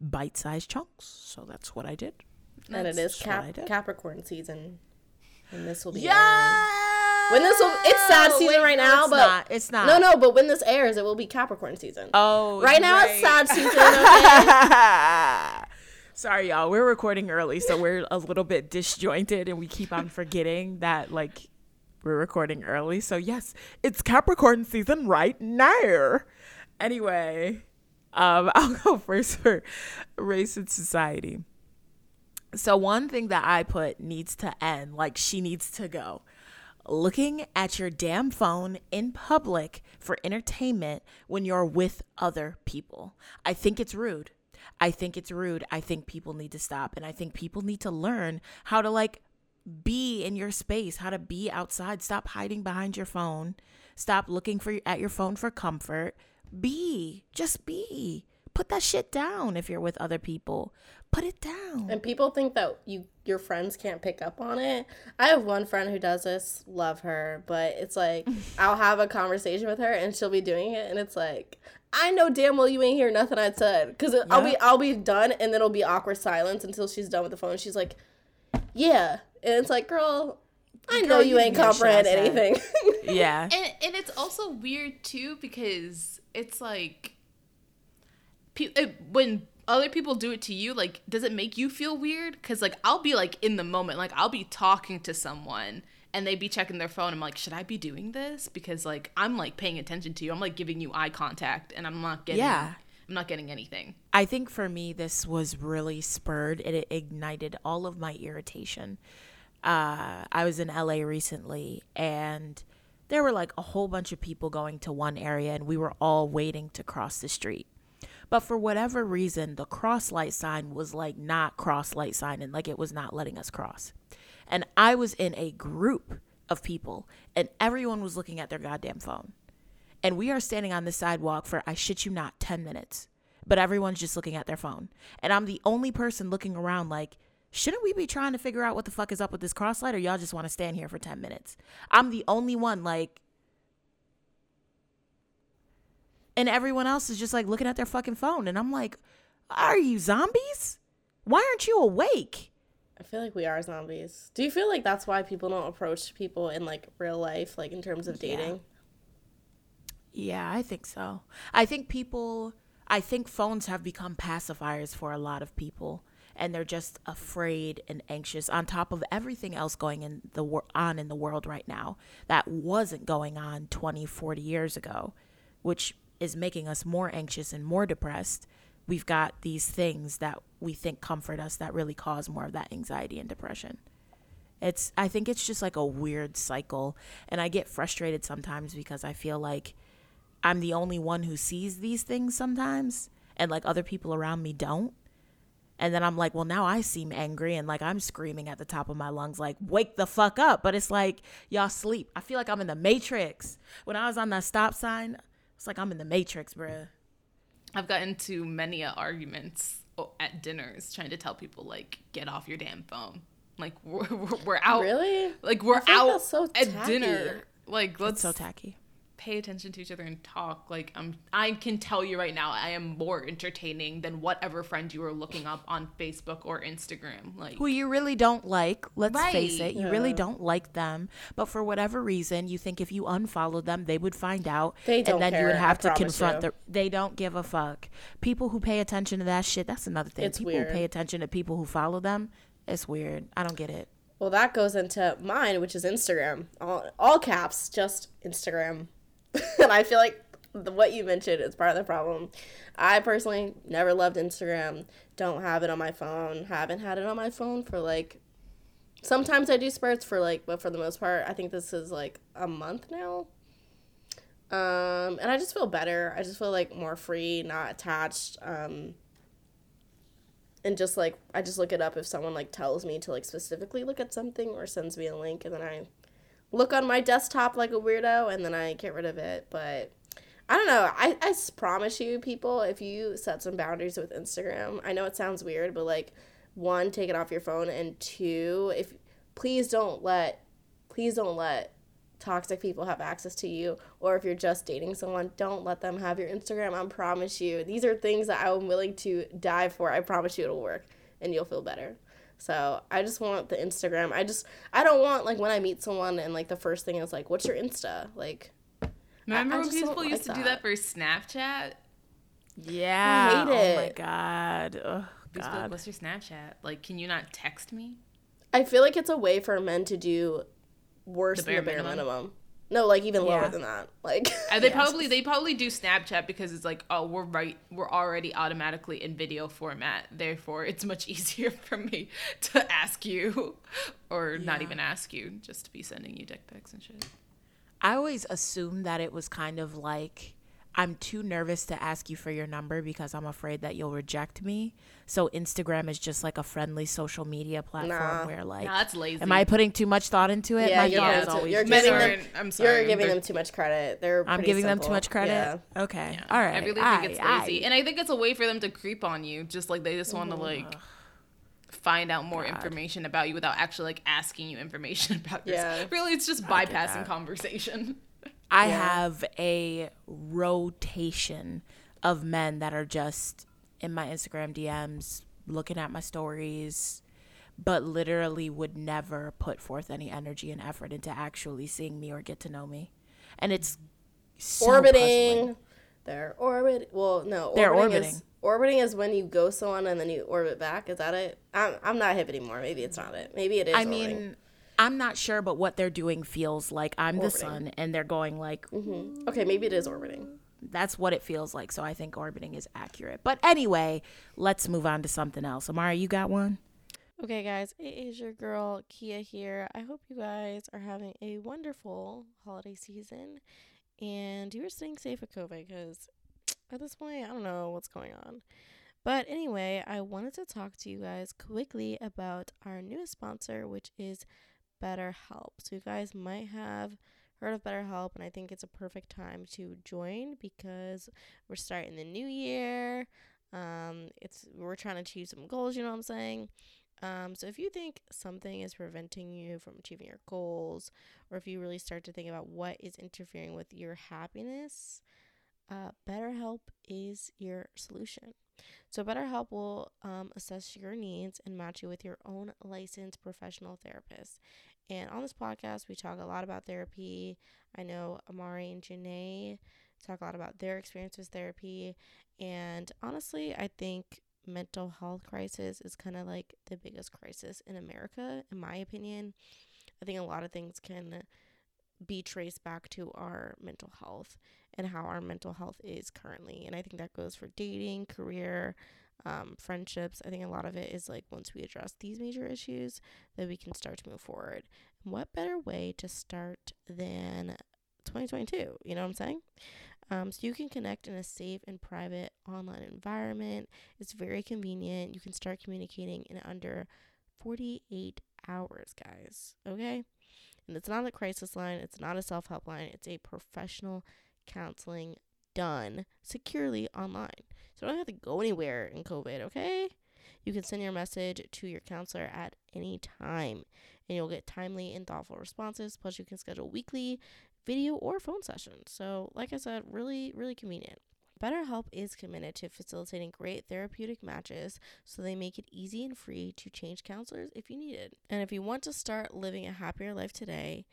[0.00, 1.04] bite sized chunks.
[1.04, 2.14] So that's what I did.
[2.72, 4.78] and it is That's Cap- Capricorn season,
[5.52, 6.00] and this will be.
[6.00, 6.64] Yeah.
[7.32, 9.86] When this will, it's sad season right now, it's but not, it's not.
[9.88, 10.16] no, no.
[10.16, 12.08] But when this airs, it will be Capricorn season.
[12.14, 13.10] Oh, right now right.
[13.10, 13.70] it's sad season.
[15.65, 15.65] Okay.
[16.18, 16.70] Sorry, y'all.
[16.70, 21.12] We're recording early, so we're a little bit disjointed, and we keep on forgetting that
[21.12, 21.50] like
[22.02, 23.00] we're recording early.
[23.00, 23.52] So yes,
[23.82, 26.20] it's Capricorn season right now.
[26.80, 27.64] Anyway,
[28.14, 29.62] um, I'll go first for
[30.16, 31.44] race and society.
[32.54, 36.22] So one thing that I put needs to end, like she needs to go.
[36.88, 43.16] Looking at your damn phone in public for entertainment when you're with other people.
[43.44, 44.30] I think it's rude.
[44.80, 45.64] I think it's rude.
[45.70, 48.90] I think people need to stop and I think people need to learn how to
[48.90, 49.22] like
[49.84, 52.02] be in your space, how to be outside.
[52.02, 53.56] Stop hiding behind your phone.
[53.94, 56.14] Stop looking for at your phone for comfort.
[56.58, 58.24] Be, just be.
[58.54, 60.72] Put that shit down if you're with other people.
[61.16, 61.88] Put it down.
[61.88, 64.84] And people think that you your friends can't pick up on it.
[65.18, 69.06] I have one friend who does this, love her, but it's like I'll have a
[69.06, 71.56] conversation with her and she'll be doing it and it's like
[71.90, 74.92] I know damn well you ain't hear nothing I said cuz I'll be I'll be
[74.92, 77.56] done and then it'll be awkward silence until she's done with the phone.
[77.56, 77.96] She's like,
[78.74, 80.38] "Yeah." And it's like, "Girl,
[80.86, 82.56] I know Girl, you you ain't didn't hear shit I comprehend anything."
[83.16, 83.44] yeah.
[83.44, 87.14] and and it's also weird too because it's like
[88.54, 92.32] pe- when other people do it to you like does it make you feel weird
[92.34, 95.82] because like i'll be like in the moment like i'll be talking to someone
[96.14, 99.10] and they'd be checking their phone i'm like should i be doing this because like
[99.16, 102.24] i'm like paying attention to you i'm like giving you eye contact and i'm not
[102.26, 102.74] getting Yeah.
[103.08, 107.84] i'm not getting anything I think for me, this was really spurred it ignited all
[107.84, 108.96] of my irritation.
[109.62, 112.62] Uh, I was in LA recently and
[113.08, 115.92] there were like a whole bunch of people going to one area and we were
[116.00, 117.66] all waiting to cross the street.
[118.28, 122.52] But for whatever reason, the cross light sign was like not cross light sign and
[122.52, 123.92] like it was not letting us cross.
[124.48, 129.00] And I was in a group of people and everyone was looking at their goddamn
[129.00, 129.32] phone.
[130.02, 133.08] And we are standing on the sidewalk for, I shit you not, 10 minutes.
[133.46, 134.88] But everyone's just looking at their phone.
[135.20, 137.16] And I'm the only person looking around like,
[137.50, 139.82] shouldn't we be trying to figure out what the fuck is up with this cross
[139.82, 141.56] light or y'all just want to stand here for 10 minutes?
[141.90, 143.20] I'm the only one like,
[146.36, 148.46] and everyone else is just like looking at their fucking phone.
[148.46, 148.98] And I'm like,
[149.50, 150.78] are you zombies?
[151.24, 152.52] Why aren't you awake?
[152.98, 154.30] I feel like we are zombies.
[154.34, 157.72] Do you feel like that's why people don't approach people in like real life like
[157.72, 158.60] in terms of dating?
[160.12, 161.20] Yeah, I think so.
[161.52, 162.54] I think people,
[162.88, 167.82] I think phones have become pacifiers for a lot of people, and they're just afraid
[167.86, 171.44] and anxious on top of everything else going in the wor- on in the world
[171.46, 175.12] right now that wasn't going on 20, 40 years ago,
[175.60, 178.46] which is making us more anxious and more depressed.
[178.86, 182.72] We've got these things that we think comfort us that really cause more of that
[182.72, 183.78] anxiety and depression.
[184.60, 186.96] It's I think it's just like a weird cycle
[187.28, 189.74] and I get frustrated sometimes because I feel like
[190.42, 194.52] I'm the only one who sees these things sometimes and like other people around me
[194.52, 194.94] don't.
[195.78, 198.64] And then I'm like, well, now I seem angry and like I'm screaming at the
[198.64, 200.62] top of my lungs, like, wake the fuck up.
[200.62, 202.10] But it's like, y'all sleep.
[202.16, 203.58] I feel like I'm in the Matrix.
[203.84, 205.18] When I was on that stop sign,
[205.56, 206.88] it's like I'm in the Matrix, bruh.
[207.74, 209.80] i've gotten to many arguments
[210.20, 213.22] at dinners trying to tell people like get off your damn phone
[213.58, 215.32] like we're, we're, we're out Really?
[215.42, 218.76] like we're out so at dinner like let's It's so tacky.
[219.16, 222.50] Pay attention to each other and talk like i'm i can tell you right now
[222.50, 227.36] i am more entertaining than whatever friend you are looking up on facebook or instagram
[227.36, 231.08] like Who you really don't like, let's face it, you really don't like them.
[231.34, 234.76] But for whatever reason, you think if you unfollow them, they would find out.
[234.86, 236.52] They don't and then you would have I to confront them.
[236.68, 237.88] They don't give a fuck.
[238.20, 240.24] People who pay attention to that shit, that's another thing.
[240.24, 240.68] It's people weird.
[240.68, 242.30] who pay attention to people who follow them,
[242.66, 243.26] it's weird.
[243.36, 243.88] I don't get it.
[244.18, 246.46] Well, that goes into mine, which is Instagram.
[246.60, 248.86] All, all caps, just Instagram.
[249.62, 250.22] and I feel like
[250.52, 252.30] the, what you mentioned is part of the problem.
[252.76, 254.86] I personally never loved Instagram.
[255.16, 256.44] Don't have it on my phone.
[256.44, 258.20] Haven't had it on my phone for like.
[259.02, 261.92] Sometimes I do spurts for like, but for the most part, I think this is
[261.92, 263.26] like a month now.
[264.50, 266.14] Um, and I just feel better.
[266.16, 268.38] I just feel like more free, not attached.
[268.42, 268.94] Um,
[270.66, 273.24] and just like I just look it up if someone like tells me to like
[273.24, 275.86] specifically look at something or sends me a link and then I
[276.56, 279.46] look on my desktop like a weirdo and then I get rid of it.
[279.50, 279.92] But
[280.48, 280.90] I don't know.
[280.96, 285.16] I, I promise you, people, if you set some boundaries with Instagram, I know it
[285.16, 286.12] sounds weird, but like
[286.54, 288.94] one, take it off your phone, and two, if
[289.34, 290.42] please don't let
[290.88, 291.74] please don't let
[292.18, 295.98] toxic people have access to you or if you're just dating someone don't let them
[295.98, 299.92] have your instagram i promise you these are things that i'm willing to die for
[299.92, 300.86] i promise you it'll work
[301.20, 301.94] and you'll feel better
[302.38, 305.82] so i just want the instagram i just i don't want like when i meet
[305.82, 308.52] someone and like the first thing is like what's your insta like
[309.26, 310.44] remember I when just don't people like used to do that.
[310.44, 311.72] that for snapchat
[312.62, 313.44] Yeah.
[313.46, 314.80] I hate Oh my god.
[314.84, 317.94] Oh, Just be like, what's your snapchat like can you not text me
[318.54, 320.42] i feel like it's a way for men to do
[321.04, 322.06] worse The than the bare bare minimum.
[322.06, 322.32] minimum
[322.68, 323.48] No, like even lower Yeah.
[323.48, 323.88] than that.
[324.02, 324.74] Like And uh, they Yeah.
[324.74, 329.14] probably they probably do Snapchat because it's like, oh, we're right, we're already automatically in
[329.16, 330.06] video format.
[330.10, 332.08] Therefore, it's much easier for me
[332.52, 333.56] to ask you,
[334.10, 337.06] or not even ask you, just to be sending you dick pics and shit.
[337.80, 340.32] I always assumed that it was kind of like
[340.78, 344.42] I'm too nervous to ask you for your number because I'm afraid that you'll reject
[344.42, 344.74] me.
[345.06, 348.26] So Instagram is just like a friendly social media platform Nah.
[348.26, 349.22] where like Nah, that's lazy.
[349.22, 350.68] Am I putting too much thought into it?
[350.68, 352.68] Yeah, My you're, thought yeah, is always you're just giving, them, I'm sorry.
[352.70, 354.00] You're giving They're- them too much credit.
[354.02, 355.32] They're I'm pretty giving them too much credit.
[355.32, 355.82] Yeah.
[355.84, 356.10] Okay.
[356.18, 356.24] Yeah.
[356.28, 356.56] All right.
[356.56, 357.38] I really think Aye, it's aye.
[357.40, 359.44] lazy, and I think it's a way for them to creep on you.
[359.44, 360.74] Just like they just want to like
[361.70, 365.78] find out more information about you without actually like asking you information about yourself.
[365.80, 365.86] Yeah.
[365.90, 367.96] Really, it's just bypassing conversation.
[368.50, 368.88] I Yeah.
[368.88, 371.62] have a rotation
[372.02, 373.46] of men that are just
[373.80, 377.02] in my Instagram DMs, looking at my stories,
[377.58, 382.22] but literally would never put forth any energy and effort into actually seeing me or
[382.22, 382.90] get to know me.
[383.38, 383.78] And it's
[384.38, 385.38] so orbiting.
[385.38, 385.56] puzzling.
[386.04, 386.88] They're orbit.
[386.92, 387.52] Well, no.
[387.54, 387.94] They're orbiting.
[387.96, 388.14] orbiting.
[388.16, 390.88] Is, orbiting is when you go someone and then you orbit back.
[390.88, 391.38] Is that it?
[391.52, 392.60] I'm, I'm not hip anymore.
[392.60, 393.32] Maybe it's not it.
[393.34, 393.74] Maybe it is.
[393.74, 394.08] I orbiting.
[394.18, 394.36] mean,
[394.78, 398.38] I'm not sure, but what they're doing feels like I'm the sun and they're going
[398.38, 399.28] like mm-hmm.
[399.28, 400.38] okay, maybe it is orbiting.
[400.70, 401.72] that's what it feels like.
[401.72, 403.20] So I think orbiting is accurate.
[403.22, 404.02] But anyway,
[404.36, 405.68] let's move on to something else.
[405.70, 406.58] Amara, you got one?
[407.22, 409.68] Okay, guys, it is your girl Kia here.
[409.74, 413.40] I hope you guys are having a wonderful holiday season
[414.00, 416.08] and you are staying safe with COVID because
[416.70, 418.42] at this point, I don't know what's going on.
[419.04, 423.92] But anyway, I wanted to talk to you guys quickly about our newest sponsor, which
[423.96, 424.26] is
[424.82, 425.52] BetterHelp.
[425.58, 426.96] So, you guys might have
[427.40, 431.08] heard of BetterHelp, and I think it's a perfect time to join because
[431.48, 433.06] we're starting the new year.
[433.52, 436.48] Um, it's we're trying to achieve some goals, you know what I'm saying?
[437.02, 440.90] Um, so if you think something is preventing you from achieving your goals,
[441.30, 445.02] or if you really start to think about what is interfering with your happiness,
[445.70, 448.34] uh, BetterHelp is your solution.
[448.90, 453.78] So BetterHelp will um, assess your needs and match you with your own licensed professional
[453.82, 454.40] therapist.
[454.88, 457.38] And on this podcast, we talk a lot about therapy.
[457.76, 459.58] I know Amari and Janae
[460.06, 461.96] talk a lot about their experience with therapy.
[462.38, 467.76] And honestly, I think mental health crisis is kind of like the biggest crisis in
[467.76, 469.34] America, in my opinion.
[470.00, 471.22] I think a lot of things can
[472.04, 474.38] be traced back to our mental health
[474.76, 476.64] and how our mental health is currently.
[476.66, 478.74] And I think that goes for dating, career,
[479.24, 480.22] um, friendships.
[480.24, 483.00] I think a lot of it is like once we address these major issues,
[483.36, 484.64] that we can start to move forward.
[485.04, 487.56] And what better way to start than
[488.04, 488.76] 2022?
[488.84, 489.40] You know what I'm saying?
[490.10, 493.68] Um, so you can connect in a safe and private online environment.
[493.98, 495.14] It's very convenient.
[495.14, 496.86] You can start communicating in under
[497.42, 499.56] 48 hours, guys.
[499.66, 500.04] Okay?
[500.68, 504.04] And it's not a crisis line, it's not a self help line, it's a professional
[504.46, 505.16] counseling
[505.54, 507.30] done securely online.
[507.74, 509.88] So you don't have to go anywhere in COVID, okay?
[510.44, 513.64] You can send your message to your counselor at any time
[514.08, 515.96] and you'll get timely and thoughtful responses.
[515.96, 517.18] Plus, you can schedule weekly
[517.66, 518.84] video or phone sessions.
[518.86, 521.00] So, like I said, really, really convenient.
[521.42, 526.54] BetterHelp is committed to facilitating great therapeutic matches so they make it easy and free
[526.56, 528.16] to change counselors if you need it.
[528.30, 530.86] And if you want to start living a happier life today,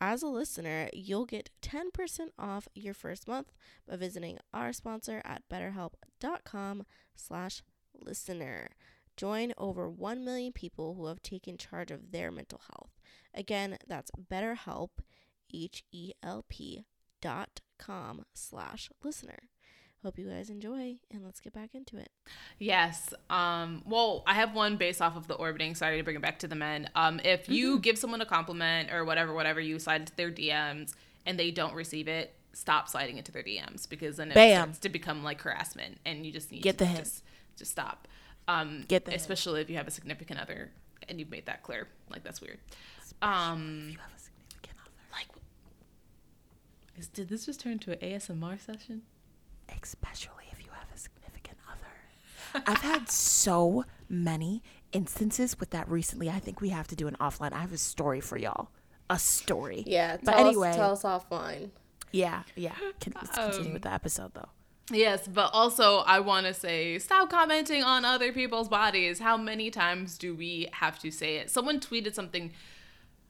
[0.00, 3.52] as a listener, you'll get 10% off your first month
[3.88, 6.84] by visiting our sponsor at betterhelp.com
[7.14, 7.62] slash
[7.94, 8.70] listener.
[9.16, 12.98] Join over 1 million people who have taken charge of their mental health.
[13.34, 14.90] Again, that's betterhelp,
[15.52, 16.84] H-E-L-P
[17.20, 19.49] dot com slash listener.
[20.02, 22.08] Hope you guys enjoy, and let's get back into it.
[22.58, 23.12] Yes.
[23.28, 25.74] Um, well, I have one based off of the orbiting.
[25.74, 26.88] Sorry to bring it back to the men.
[26.94, 30.94] Um, if you give someone a compliment or whatever, whatever, you slide into their DMs
[31.26, 34.62] and they don't receive it, stop sliding into their DMs because then it Bam.
[34.68, 37.04] starts to become like harassment, and you just need to Get to the hint.
[37.04, 37.22] just
[37.56, 38.08] just stop.
[38.48, 39.20] Um, Get the hint.
[39.20, 40.70] especially if you have a significant other
[41.08, 41.88] and you've made that clear.
[42.08, 42.58] Like that's weird.
[43.20, 44.92] Um, have a significant other.
[45.12, 45.26] like,
[46.96, 49.02] is, did this just turn into an ASMR session?
[49.82, 52.62] Especially if you have a significant other.
[52.66, 56.28] I've had so many instances with that recently.
[56.30, 57.52] I think we have to do an offline.
[57.52, 58.68] I have a story for y'all.
[59.08, 59.82] A story.
[59.86, 61.70] Yeah, But tell anyway, us, tell us offline.
[62.12, 62.74] yeah, yeah.
[63.00, 64.48] Can, let's continue Um, with the episode though.
[64.92, 69.20] Yes, but also I want to say stop commenting on other people's bodies.
[69.20, 71.50] How many times do we have to say it?
[71.50, 72.52] Someone tweeted something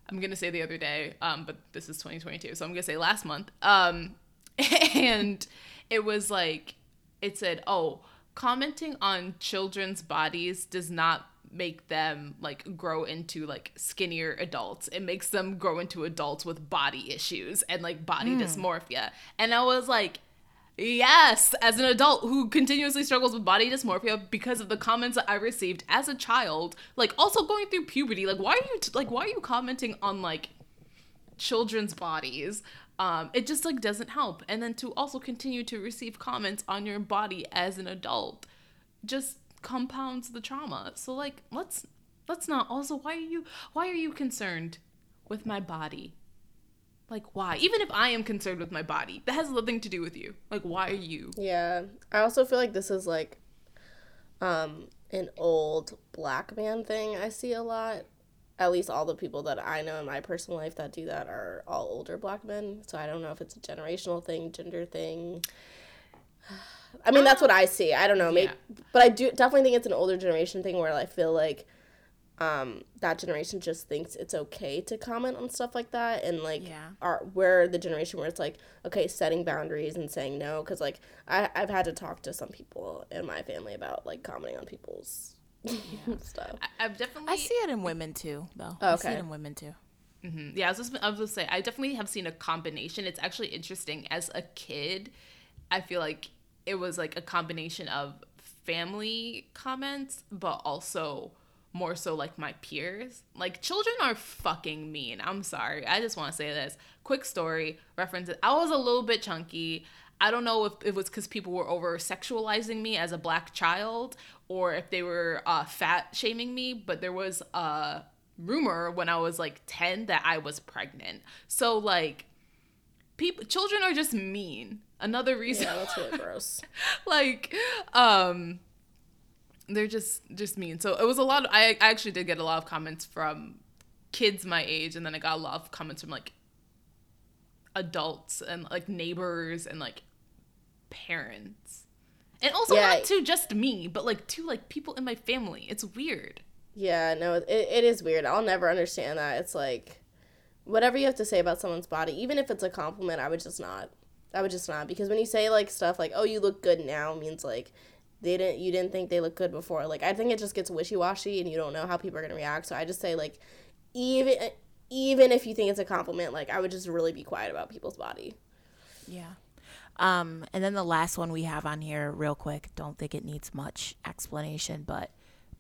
[0.09, 2.77] I'm going to say the other day, um but this is 2022, so I'm going
[2.81, 3.51] to say last month.
[3.63, 4.15] Um
[4.95, 5.47] and
[5.91, 6.77] it was like
[7.21, 8.01] it said, "Oh,
[8.35, 14.89] commenting on children's bodies does not make them like grow into like skinnier adults.
[14.89, 18.41] It makes them grow into adults with body issues and like body hmm.
[18.41, 19.11] dysmorphia.
[19.39, 20.21] And I was like,
[20.77, 25.29] yes, as an adult who continuously struggles with body dysmorphia because of the comments that
[25.29, 28.27] I received as a child, like also going through puberty.
[28.27, 30.51] Like, why are you t- like why are you commenting on like
[31.37, 32.63] children's bodies?
[33.01, 34.43] Um, it just like doesn't help.
[34.47, 38.45] And then to also continue to receive comments on your body as an adult,
[39.07, 40.93] just compounds the trauma.
[40.97, 41.87] So like let's
[42.29, 44.79] let's not also why are you why are you concerned
[45.31, 46.15] with my body?
[47.09, 47.57] Like why?
[47.57, 50.35] Even if I am concerned with my body, that has nothing to do with you.
[50.51, 51.31] Like why are you?
[51.39, 51.85] Yeah.
[52.13, 53.39] I also feel like this is like
[54.43, 58.05] um an old black man thing I see a lot.
[58.61, 61.27] At least all the people that I know in my personal life that do that
[61.29, 62.83] are all older black men.
[62.87, 65.43] So I don't know if it's a generational thing, gender thing.
[67.07, 67.95] I mean, that's what I see.
[67.95, 68.31] I don't know.
[68.31, 68.53] Maybe,
[68.93, 71.67] but I do definitely think it's an older generation thing where I feel like
[72.39, 76.67] um, that generation just thinks it's okay to comment on stuff like that, and like
[76.67, 76.89] Yeah.
[77.01, 80.63] are we're the generation where it's like okay, setting boundaries and saying no.
[80.63, 84.23] Because like I I've had to talk to some people in my family about like
[84.23, 85.37] commenting on people's
[86.23, 86.57] stuff.
[86.63, 88.77] I, I've definitely I see it in women too, though.
[88.81, 89.17] I see Okay.
[89.17, 89.75] it in women too.
[90.25, 90.57] Mm-hmm.
[90.59, 93.05] Yeah, I was just I was gonna say I definitely have seen a combination.
[93.07, 94.07] It's actually interesting.
[94.11, 95.11] As a kid,
[95.71, 96.29] I feel like
[96.67, 98.15] it was like a combination of
[98.65, 101.33] family comments, but also
[101.73, 103.23] more so like my peers.
[103.35, 105.21] Like children are fucking mean.
[105.23, 105.87] I'm sorry.
[105.87, 106.77] I just want to say this.
[107.05, 108.29] Quick story reference.
[108.43, 109.85] I was a little bit chunky.
[110.21, 113.55] I don't know if it was because people were over sexualizing me as a black
[113.55, 114.17] child
[114.51, 118.03] or if they were uh, fat shaming me, but there was a
[118.37, 121.23] rumor when I was like 10 that I was pregnant.
[121.47, 122.25] So, like,
[123.17, 124.81] people, children are just mean.
[124.99, 126.61] Another reason Yeah, that's really gross.
[127.07, 127.55] like
[127.93, 128.59] um
[129.69, 132.39] they're just just mean so it was a lot of, I, I actually did get
[132.39, 133.61] a lot of comments from
[134.11, 136.33] kids my age and then i got a lot of comments from like
[137.77, 140.03] adults and like neighbors and like
[140.91, 141.60] parents
[142.43, 142.95] and also Yeah.
[142.95, 146.41] not to just me but like to like people in my family it's weird
[146.75, 148.25] Yeah, no, it, it is weird.
[148.25, 149.39] I'll never understand that.
[149.41, 150.01] It's like
[150.65, 153.41] whatever you have to say about someone's body, even if it's a compliment, I would
[153.41, 153.91] just not.
[154.33, 156.81] I would just not because when you say like stuff like "oh, you look good
[156.87, 157.73] now" means like
[158.23, 159.85] they didn't you didn't think they looked good before.
[159.89, 162.23] Like I think it just gets wishy washy and you don't know how people are
[162.23, 162.67] gonna react.
[162.67, 163.41] So I just say like
[163.93, 164.35] even
[164.91, 167.69] even if you think it's a compliment, like I would just really be quiet about
[167.71, 168.35] people's body.
[169.09, 169.33] Yeah.
[170.01, 173.25] Um, and then the last one we have on here, real quick, don't think it
[173.25, 175.11] needs much explanation, but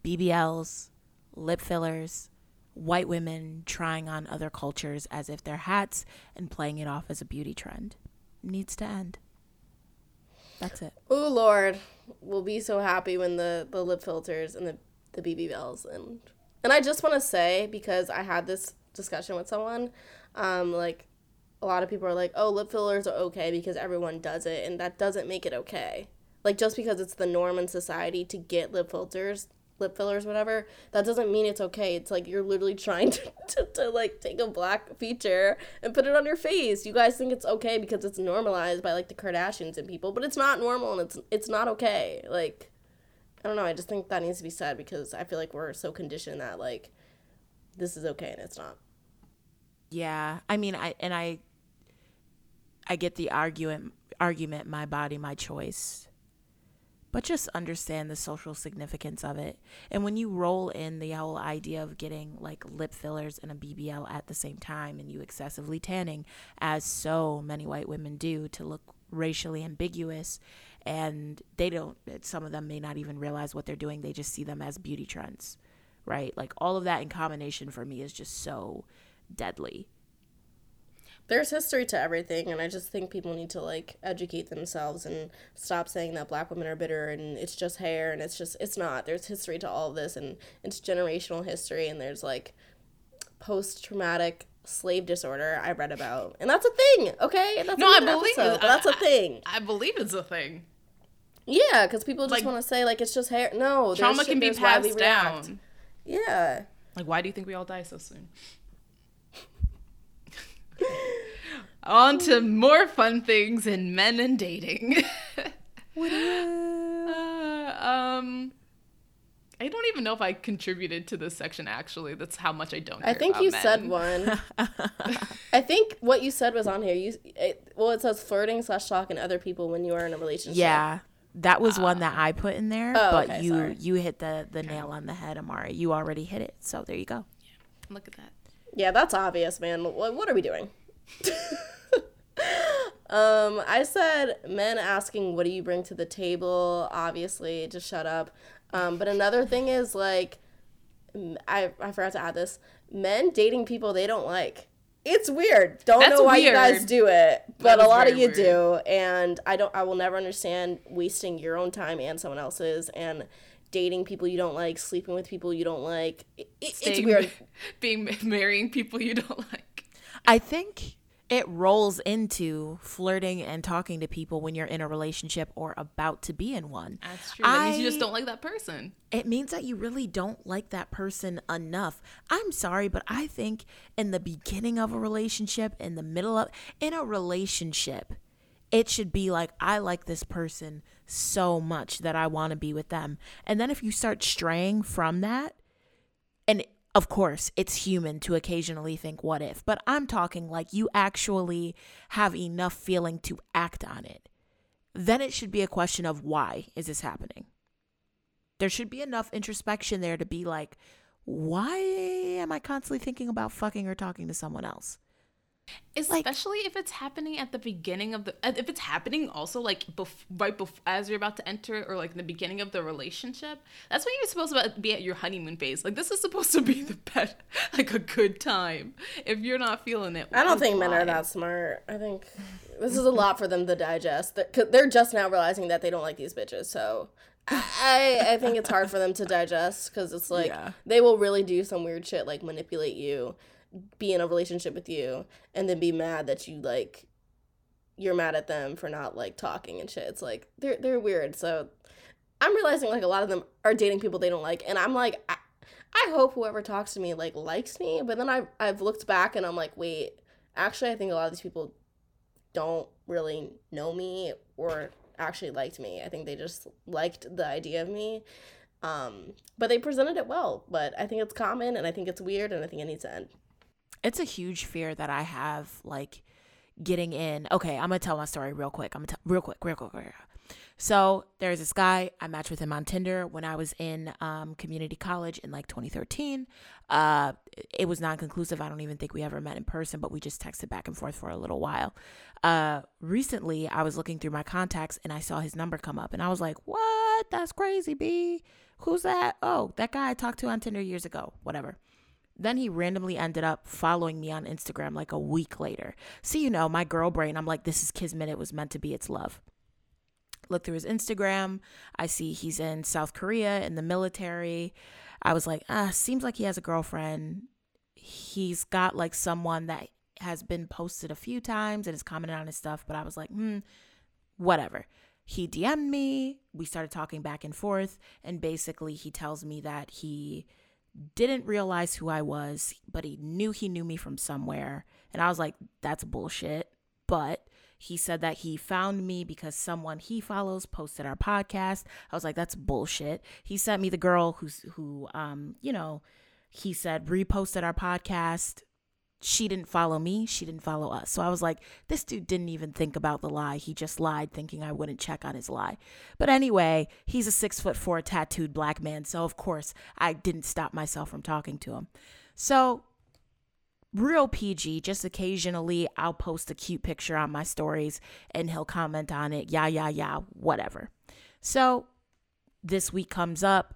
[0.02, 0.88] BBLs,
[1.36, 2.30] lip fillers,
[2.72, 7.20] white women trying on other cultures as if they're hats and playing it off as
[7.20, 7.96] a beauty trend
[8.42, 9.18] needs to end.
[10.58, 10.94] That's it.
[11.10, 11.78] Oh Lord,
[12.22, 14.78] we'll be so happy when the the lip filters and the
[15.12, 16.20] the BB bells and
[16.62, 19.90] and I just want to say because I had this discussion with someone,
[20.34, 21.06] um, like
[21.62, 24.66] a lot of people are like, oh, lip fillers are okay because everyone does it,
[24.66, 26.08] and that doesn't make it okay.
[26.42, 30.66] Like just because it's the norm in society to get lip filters, lip fillers, whatever,
[30.92, 31.96] that doesn't mean it's okay.
[31.96, 36.06] It's like you're literally trying to, to, to like take a black feature and put
[36.06, 36.86] it on your face.
[36.86, 40.24] You guys think it's okay because it's normalized by like the Kardashians and people, but
[40.24, 42.24] it's not normal and it's it's not okay.
[42.28, 42.70] Like
[43.44, 45.54] I don't know, I just think that needs to be said because I feel like
[45.54, 46.90] we're so conditioned that like
[47.76, 48.76] this is okay and it's not.
[49.90, 51.40] Yeah, I mean, I and I,
[52.90, 53.94] I get the argument.
[54.20, 56.08] Argument, my body, my choice.
[57.12, 59.58] But just understand the social significance of it.
[59.90, 63.54] And when you roll in the whole idea of getting like lip fillers and a
[63.54, 66.26] BBL at the same time, and you excessively tanning,
[66.58, 70.38] as so many white women do, to look racially ambiguous,
[70.82, 71.96] and they don't.
[72.22, 74.02] Some of them may not even realize what they're doing.
[74.02, 75.56] They just see them as beauty trends,
[76.04, 76.36] right?
[76.36, 78.84] Like all of that in combination for me is just so
[79.34, 79.88] deadly.
[81.30, 85.30] There's history to everything and I just think people need to like educate themselves and
[85.54, 88.76] stop saying that black women are bitter and it's just hair and it's just it's
[88.76, 89.06] not.
[89.06, 92.52] There's history to all of this and it's generational history and there's like
[93.38, 96.36] post traumatic slave disorder I read about.
[96.40, 97.62] And that's a thing, okay?
[97.64, 98.60] That's No, I believe episode, it.
[98.60, 99.40] that's I- a thing.
[99.46, 100.64] i believe it's a thing
[101.46, 103.50] Yeah, because people just Like- want to say like it's just hair.
[103.54, 105.60] No, trauma can be there's why we passed down
[106.04, 106.64] Yeah.
[106.96, 108.28] like why do you think we all die so soon
[111.84, 115.02] On to more fun things in men and dating.
[115.96, 118.52] Uh, um,
[119.60, 121.68] I don't even know if I contributed to this section.
[121.68, 123.04] Actually, that's how much I don't.
[123.04, 123.62] I think about you men.
[123.62, 124.40] said one.
[125.52, 126.94] I think what you said was on here.
[126.94, 130.14] You it, well, it says flirting slash talking to other people when you are in
[130.14, 130.58] a relationship.
[130.58, 131.00] Yeah.
[131.34, 133.76] That was one that I put in there, Oh, but okay, you sorry.
[133.78, 135.72] you hit the the nail on the head, Amari.
[135.74, 136.54] You already hit it.
[136.60, 137.24] So there you go.
[137.42, 137.50] Yeah,
[137.94, 138.32] Look at that.
[138.74, 139.84] Yeah, that's obvious, man.
[139.84, 140.70] What, what are we doing?
[143.10, 148.06] Um, I said men asking, "What do you bring to the table?" Obviously, just shut
[148.06, 148.30] up.
[148.72, 150.38] Um, but another thing is like,
[151.48, 152.58] I I forgot to add this:
[152.92, 154.68] men dating people they don't like.
[155.04, 155.82] It's weird.
[155.86, 158.34] Don't That's know why you guys do it, but a lot of you weird.
[158.34, 159.74] do, and I don't.
[159.74, 163.24] I will never understand wasting your own time and someone else's, and
[163.70, 166.26] dating people you don't like, sleeping with people you don't like.
[166.36, 167.30] It, it- it's weird.
[167.80, 169.64] Being marrying people you don't like.
[170.26, 170.96] I think
[171.30, 176.22] it rolls into flirting and talking to people when you're in a relationship or about
[176.22, 176.98] to be in one.
[177.02, 177.44] That's true.
[177.44, 178.92] That means you just don't like that person.
[179.12, 182.02] It means that you really don't like that person enough.
[182.30, 183.64] I'm sorry, but I think
[183.96, 186.48] in the beginning of a relationship, in the middle of
[186.80, 188.14] in a relationship,
[188.72, 192.72] it should be like I like this person so much that I want to be
[192.72, 193.18] with them.
[193.46, 195.54] And then if you start straying from that,
[196.94, 201.74] of course, it's human to occasionally think what if, but I'm talking like you actually
[202.10, 204.28] have enough feeling to act on it.
[204.92, 207.46] Then it should be a question of why is this happening?
[208.58, 210.76] There should be enough introspection there to be like,
[211.24, 214.98] why am I constantly thinking about fucking or talking to someone else?
[215.96, 219.84] Especially if it's happening at the beginning of the, uh, if it's happening also like
[219.96, 222.82] bef- right before as you're about to enter or like in the beginning of the
[222.82, 223.60] relationship.
[223.90, 225.84] That's when you're supposed to be at your honeymoon phase.
[225.84, 227.36] Like this is supposed to be the best,
[227.76, 228.94] like a good time.
[229.26, 231.82] If you're not feeling it, I don't think men are that smart.
[231.88, 232.24] I think
[232.80, 234.36] this is a lot for them to digest.
[234.36, 236.66] They're, 'cause they're just now realizing that they don't like these bitches.
[236.66, 237.08] So
[237.48, 240.70] I, I think it's hard for them to digest because it's like Yeah.
[240.86, 243.34] they will really do some weird shit like manipulate you,
[243.98, 247.06] be in a relationship with you, and then be mad that you like
[247.96, 250.04] you're mad at them for not like talking and shit.
[250.04, 251.36] It's like they're they're weird.
[251.36, 251.68] So
[252.40, 254.94] I'm realizing like a lot of them are dating people they don't like, and I'm
[254.94, 255.22] like.
[255.28, 255.36] I,
[255.92, 259.34] I hope whoever talks to me like likes me, but then I've I've looked back
[259.34, 260.12] and I'm like, wait,
[260.54, 261.74] actually I think a lot of these people
[262.52, 266.02] don't really know me or actually liked me.
[266.02, 268.22] I think they just liked the idea of me.
[268.82, 270.64] Um, but they presented it well.
[270.70, 273.02] But I think it's common and I think it's weird and I think it needs
[273.02, 273.28] to end.
[274.02, 276.22] It's a huge fear that I have, like
[276.82, 277.46] getting in.
[277.50, 278.94] Okay, I'm gonna tell my story real quick.
[278.94, 280.14] I'm gonna tell real quick, real quick, real quick.
[280.82, 284.54] So there's this guy I matched with him on Tinder when I was in um,
[284.54, 286.46] community college in like 2013.
[286.88, 287.34] Uh,
[287.78, 288.62] it was non-conclusive.
[288.62, 290.96] I don't even think we ever met in person, but we just texted back and
[290.96, 291.94] forth for a little while.
[292.42, 296.14] Uh, recently, I was looking through my contacts and I saw his number come up,
[296.14, 297.26] and I was like, "What?
[297.30, 298.42] That's crazy, B.
[298.78, 299.36] Who's that?
[299.42, 301.34] Oh, that guy I talked to on Tinder years ago.
[301.42, 301.76] Whatever."
[302.40, 305.94] Then he randomly ended up following me on Instagram like a week later.
[306.22, 308.30] So, you know, my girl brain, I'm like, this is Kismet.
[308.30, 308.94] It was meant to be.
[308.94, 309.40] It's love.
[310.48, 311.60] Look through his Instagram.
[311.96, 314.74] I see he's in South Korea in the military.
[315.22, 317.42] I was like, ah, seems like he has a girlfriend.
[317.94, 319.88] He's got like someone that
[320.20, 323.16] has been posted a few times and is commenting on his stuff, but I was
[323.16, 323.58] like, hmm,
[324.38, 324.86] whatever.
[325.24, 326.40] He DM'd me.
[326.52, 327.98] We started talking back and forth.
[328.24, 330.46] And basically, he tells me that he
[331.14, 334.84] didn't realize who I was, but he knew he knew me from somewhere.
[335.12, 336.68] And I was like, that's bullshit.
[337.06, 337.46] But
[337.78, 341.84] he said that he found me because someone he follows posted our podcast.
[342.12, 343.22] I was like, that's bullshit.
[343.42, 346.02] He sent me the girl who's who um, you know,
[346.50, 348.62] he said reposted our podcast.
[349.22, 351.10] She didn't follow me, she didn't follow us.
[351.10, 351.58] So I was like,
[351.88, 353.58] this dude didn't even think about the lie.
[353.58, 355.76] He just lied thinking I wouldn't check on his lie.
[356.18, 359.04] But anyway, he's a six foot four tattooed black man.
[359.04, 361.88] So of course I didn't stop myself from talking to him.
[362.34, 362.82] So
[363.94, 364.80] real PG.
[364.80, 368.00] Just occasionally, I'll post a cute picture on my stories
[368.30, 369.50] and he'll comment on it.
[369.50, 370.90] Yeah, yeah, yeah, whatever.
[371.40, 371.86] So
[372.62, 373.74] this week comes up.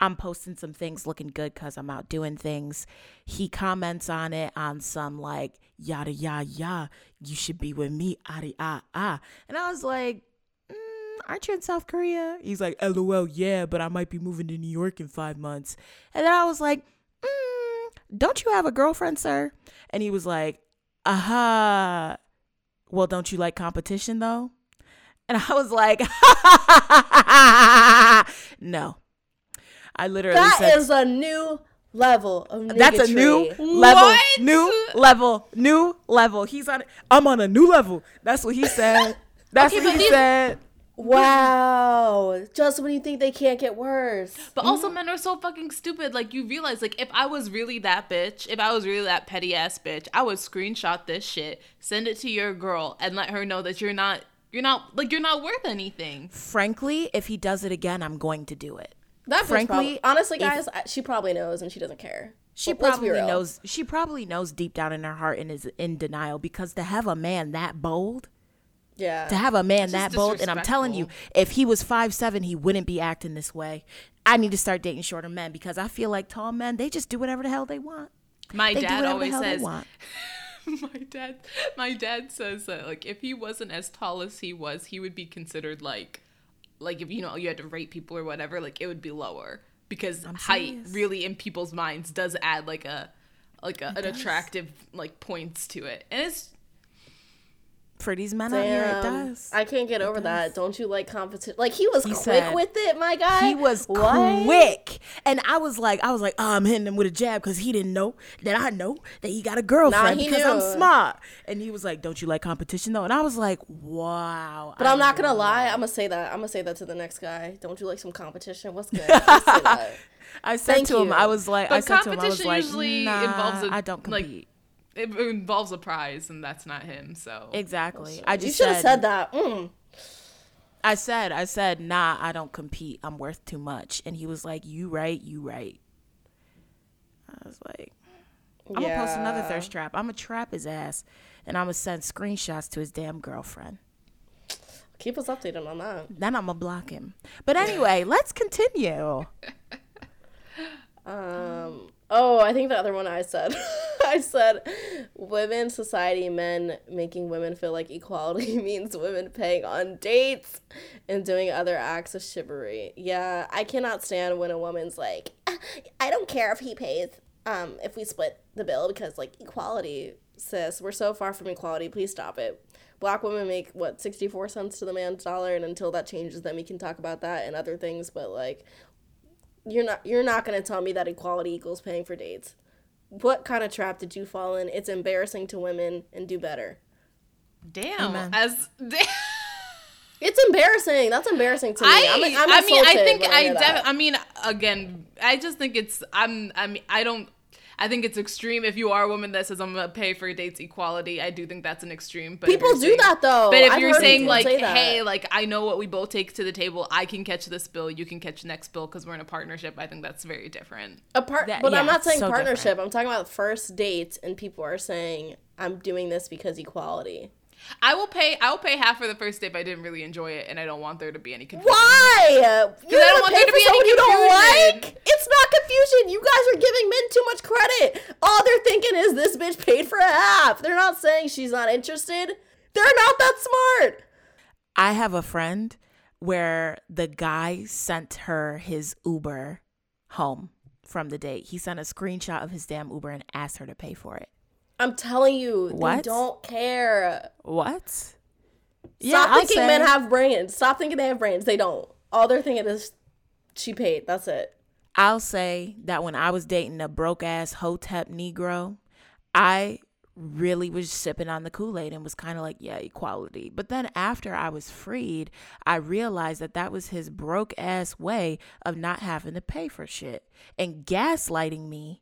[0.00, 2.86] I'm posting some things looking good because I'm out doing things.
[3.24, 6.90] He comments on it on some like, yada, yada, yada.
[7.20, 9.20] You should be with me, ah, ah, ah.
[9.48, 10.22] And I was like,
[10.70, 12.38] mm, aren't you in South Korea?
[12.42, 15.76] He's like, lol, yeah, but I might be moving to New York in five months.
[16.12, 16.84] And then I was like,
[17.22, 19.52] mm, don't you have a girlfriend, sir?
[19.90, 20.60] And he was like,
[21.06, 22.18] aha.
[22.90, 24.50] Well, don't you like competition though?
[25.28, 26.00] And I was like,
[28.60, 28.98] no.
[29.96, 31.60] I literally That said, is a new
[31.92, 34.40] level of that's a new level, What?
[34.40, 36.44] new level, new level.
[36.44, 36.82] He's on.
[37.10, 38.02] I'm on a new level.
[38.22, 39.16] That's what he said.
[39.52, 40.58] That's Okay, what he these- said.
[40.98, 42.42] Wow.
[42.54, 44.34] Just when you think they can't get worse.
[44.54, 46.14] But also, men are so fucking stupid.
[46.14, 49.26] Like, you realize, like, if I was really that bitch, if I was really that
[49.26, 53.30] petty ass bitch, I would screenshot this shit, send it to your girl, and let
[53.30, 56.28] her know that you're not You're not like you're not worth anything.
[56.28, 58.94] Frankly, if he does it again, I'm going to do it.
[59.26, 62.34] That bitch Frankly, probably, honestly, guys, I- she probably knows and she doesn't care.
[62.54, 63.60] She Let- probably knows.
[63.64, 67.06] She probably knows deep down in her heart and is in denial because to have
[67.06, 68.28] a man that bold,
[68.96, 69.28] Yeah.
[69.28, 72.44] to have a man that bold, and I'm telling you, if he was five seven,
[72.44, 73.84] he wouldn't be acting this way.
[74.24, 77.08] I need to start dating shorter men because I feel like tall men they just
[77.08, 78.10] do whatever the hell they want.
[78.54, 79.86] My They do dad the always hell they says want.
[80.66, 81.36] my dad
[81.76, 85.14] my dad says that like if he wasn't as tall as he was, he would
[85.14, 86.22] be considered like
[86.78, 89.10] like if you know you had to rate people or whatever, like it would be
[89.10, 93.10] lower because height really in people's minds does add like a
[93.62, 94.18] like a, an does.
[94.18, 96.04] attractive like points to it.
[96.10, 96.50] And it's
[97.98, 99.50] For these men out here, it does.
[99.54, 100.54] I can't get over that.
[100.54, 101.54] Don't you like competition?
[101.56, 103.48] Like he was He quick said- with it, my guy.
[103.48, 104.44] He was What?
[104.44, 107.42] quick, and I was like, I was like, oh, I'm hitting him with a jab
[107.42, 110.60] because he didn't know that I know that he got a girlfriend he because I'm
[110.76, 111.16] smart.
[111.46, 113.04] And he was like, don't you like competition though?
[113.04, 114.74] And I was like, wow.
[114.76, 115.66] But I'm not gonna lie.
[115.68, 116.32] I'm gonna say that.
[116.32, 117.56] I'm gonna say that to the next guy.
[117.60, 118.74] Don't you like some competition?
[118.74, 119.00] What's good?
[119.08, 119.90] Just say that.
[120.44, 121.12] I said Thank to him.
[121.12, 123.62] I was like, I But said to him, I was competition like, usually nah, involves
[123.62, 124.48] a- I don't like, compete.
[124.96, 128.22] It involves a prize and that's not him, so exactly.
[128.26, 129.32] I just You just should have said, said that.
[129.32, 129.70] Mm.
[130.84, 133.00] I said, I said, nah, I don't compete.
[133.02, 134.02] I'm worth too much.
[134.06, 135.80] And he was like, you right, you right.
[137.28, 137.92] I was like,
[138.68, 139.48] I'm gonna post another Yeah.
[139.48, 139.92] thirst trap.
[139.94, 141.04] I'm gonna trap his ass,
[141.46, 143.78] and I'm gonna send screenshots to his damn girlfriend.
[144.98, 146.06] Keep us updated on that.
[146.08, 147.14] Then I'm gonna block him.
[147.44, 149.24] But anyway, let's continue.
[151.04, 151.90] Um.
[152.08, 153.54] Oh, I think the other one I said.
[154.06, 154.62] I said,
[155.16, 160.60] women, society, men making women feel like equality means women paying on dates
[161.08, 162.92] and doing other acts of chivalry.
[162.96, 165.30] Yeah, I cannot stand when a woman's like,
[166.00, 167.08] I don't care if he pays.
[167.44, 171.88] Um, if we split the bill because like equality, sis, we're so far from equality.
[171.88, 172.60] Please stop it.
[172.98, 176.42] Black women make what sixty four cents to the man's dollar, and until that changes,
[176.42, 178.10] then we can talk about that and other things.
[178.10, 178.64] But like,
[179.66, 182.54] you're not you're not gonna tell me that equality equals paying for dates.
[183.08, 184.68] What kind of trap did you fall in?
[184.68, 186.78] It's embarrassing to women and do better.
[187.72, 188.30] damn Amen.
[188.32, 188.68] as
[190.20, 191.10] It's embarrassing.
[191.10, 191.90] That's embarrassing to me.
[191.90, 195.58] I, I'm, I'm I mean, I think when I, def- I mean, again, I just
[195.58, 196.02] think it's.
[196.12, 196.52] I'm.
[196.54, 197.28] I mean, I don't.
[197.78, 198.64] I think it's extreme.
[198.64, 201.46] If you are a woman that says I'm gonna pay for dates equality, I do
[201.46, 202.36] think that's an extreme.
[202.36, 203.50] But People do saying- that though.
[203.50, 206.32] But if I've you're saying like, say hey, like I know what we both take
[206.34, 209.06] to the table, I can catch this bill, you can catch the next bill because
[209.06, 209.74] we're in a partnership.
[209.78, 211.00] I think that's very different.
[211.14, 212.78] a part, That- but I'm not saying so partnership.
[212.78, 217.30] I'm talking about first dates, and people are saying I'm doing this because equality.
[217.82, 218.36] I will pay.
[218.40, 220.58] I will pay half for the first date if I didn't really enjoy it, and
[220.58, 221.72] I don't want there to be any confusion.
[221.72, 222.26] Why?
[222.30, 224.92] You I don't don't want pay there to for be any someone you don't confusion.
[224.92, 225.02] like.
[225.06, 226.08] It's not confusion.
[226.12, 228.16] You guys are giving men too much credit.
[228.22, 230.62] All they're thinking is this bitch paid for half.
[230.62, 232.32] They're not saying she's not interested.
[232.74, 234.02] They're not that smart.
[234.76, 235.74] I have a friend
[236.18, 239.60] where the guy sent her his Uber
[240.10, 240.50] home
[240.84, 241.46] from the date.
[241.46, 244.28] He sent a screenshot of his damn Uber and asked her to pay for it.
[244.78, 247.30] I'm telling you, they don't care.
[247.42, 247.88] What?
[247.88, 250.54] Stop I'll thinking say- men have brains.
[250.54, 251.44] Stop thinking they have brains.
[251.44, 251.88] They don't.
[252.12, 252.92] All they're thinking is
[253.54, 254.06] she paid.
[254.06, 254.54] That's it.
[254.94, 258.78] I'll say that when I was dating a broke ass Hotep Negro,
[259.34, 259.80] I
[260.14, 263.52] really was sipping on the Kool Aid and was kind of like, yeah, equality.
[263.54, 265.30] But then after I was freed,
[265.66, 269.86] I realized that that was his broke ass way of not having to pay for
[269.86, 270.24] shit
[270.58, 272.00] and gaslighting me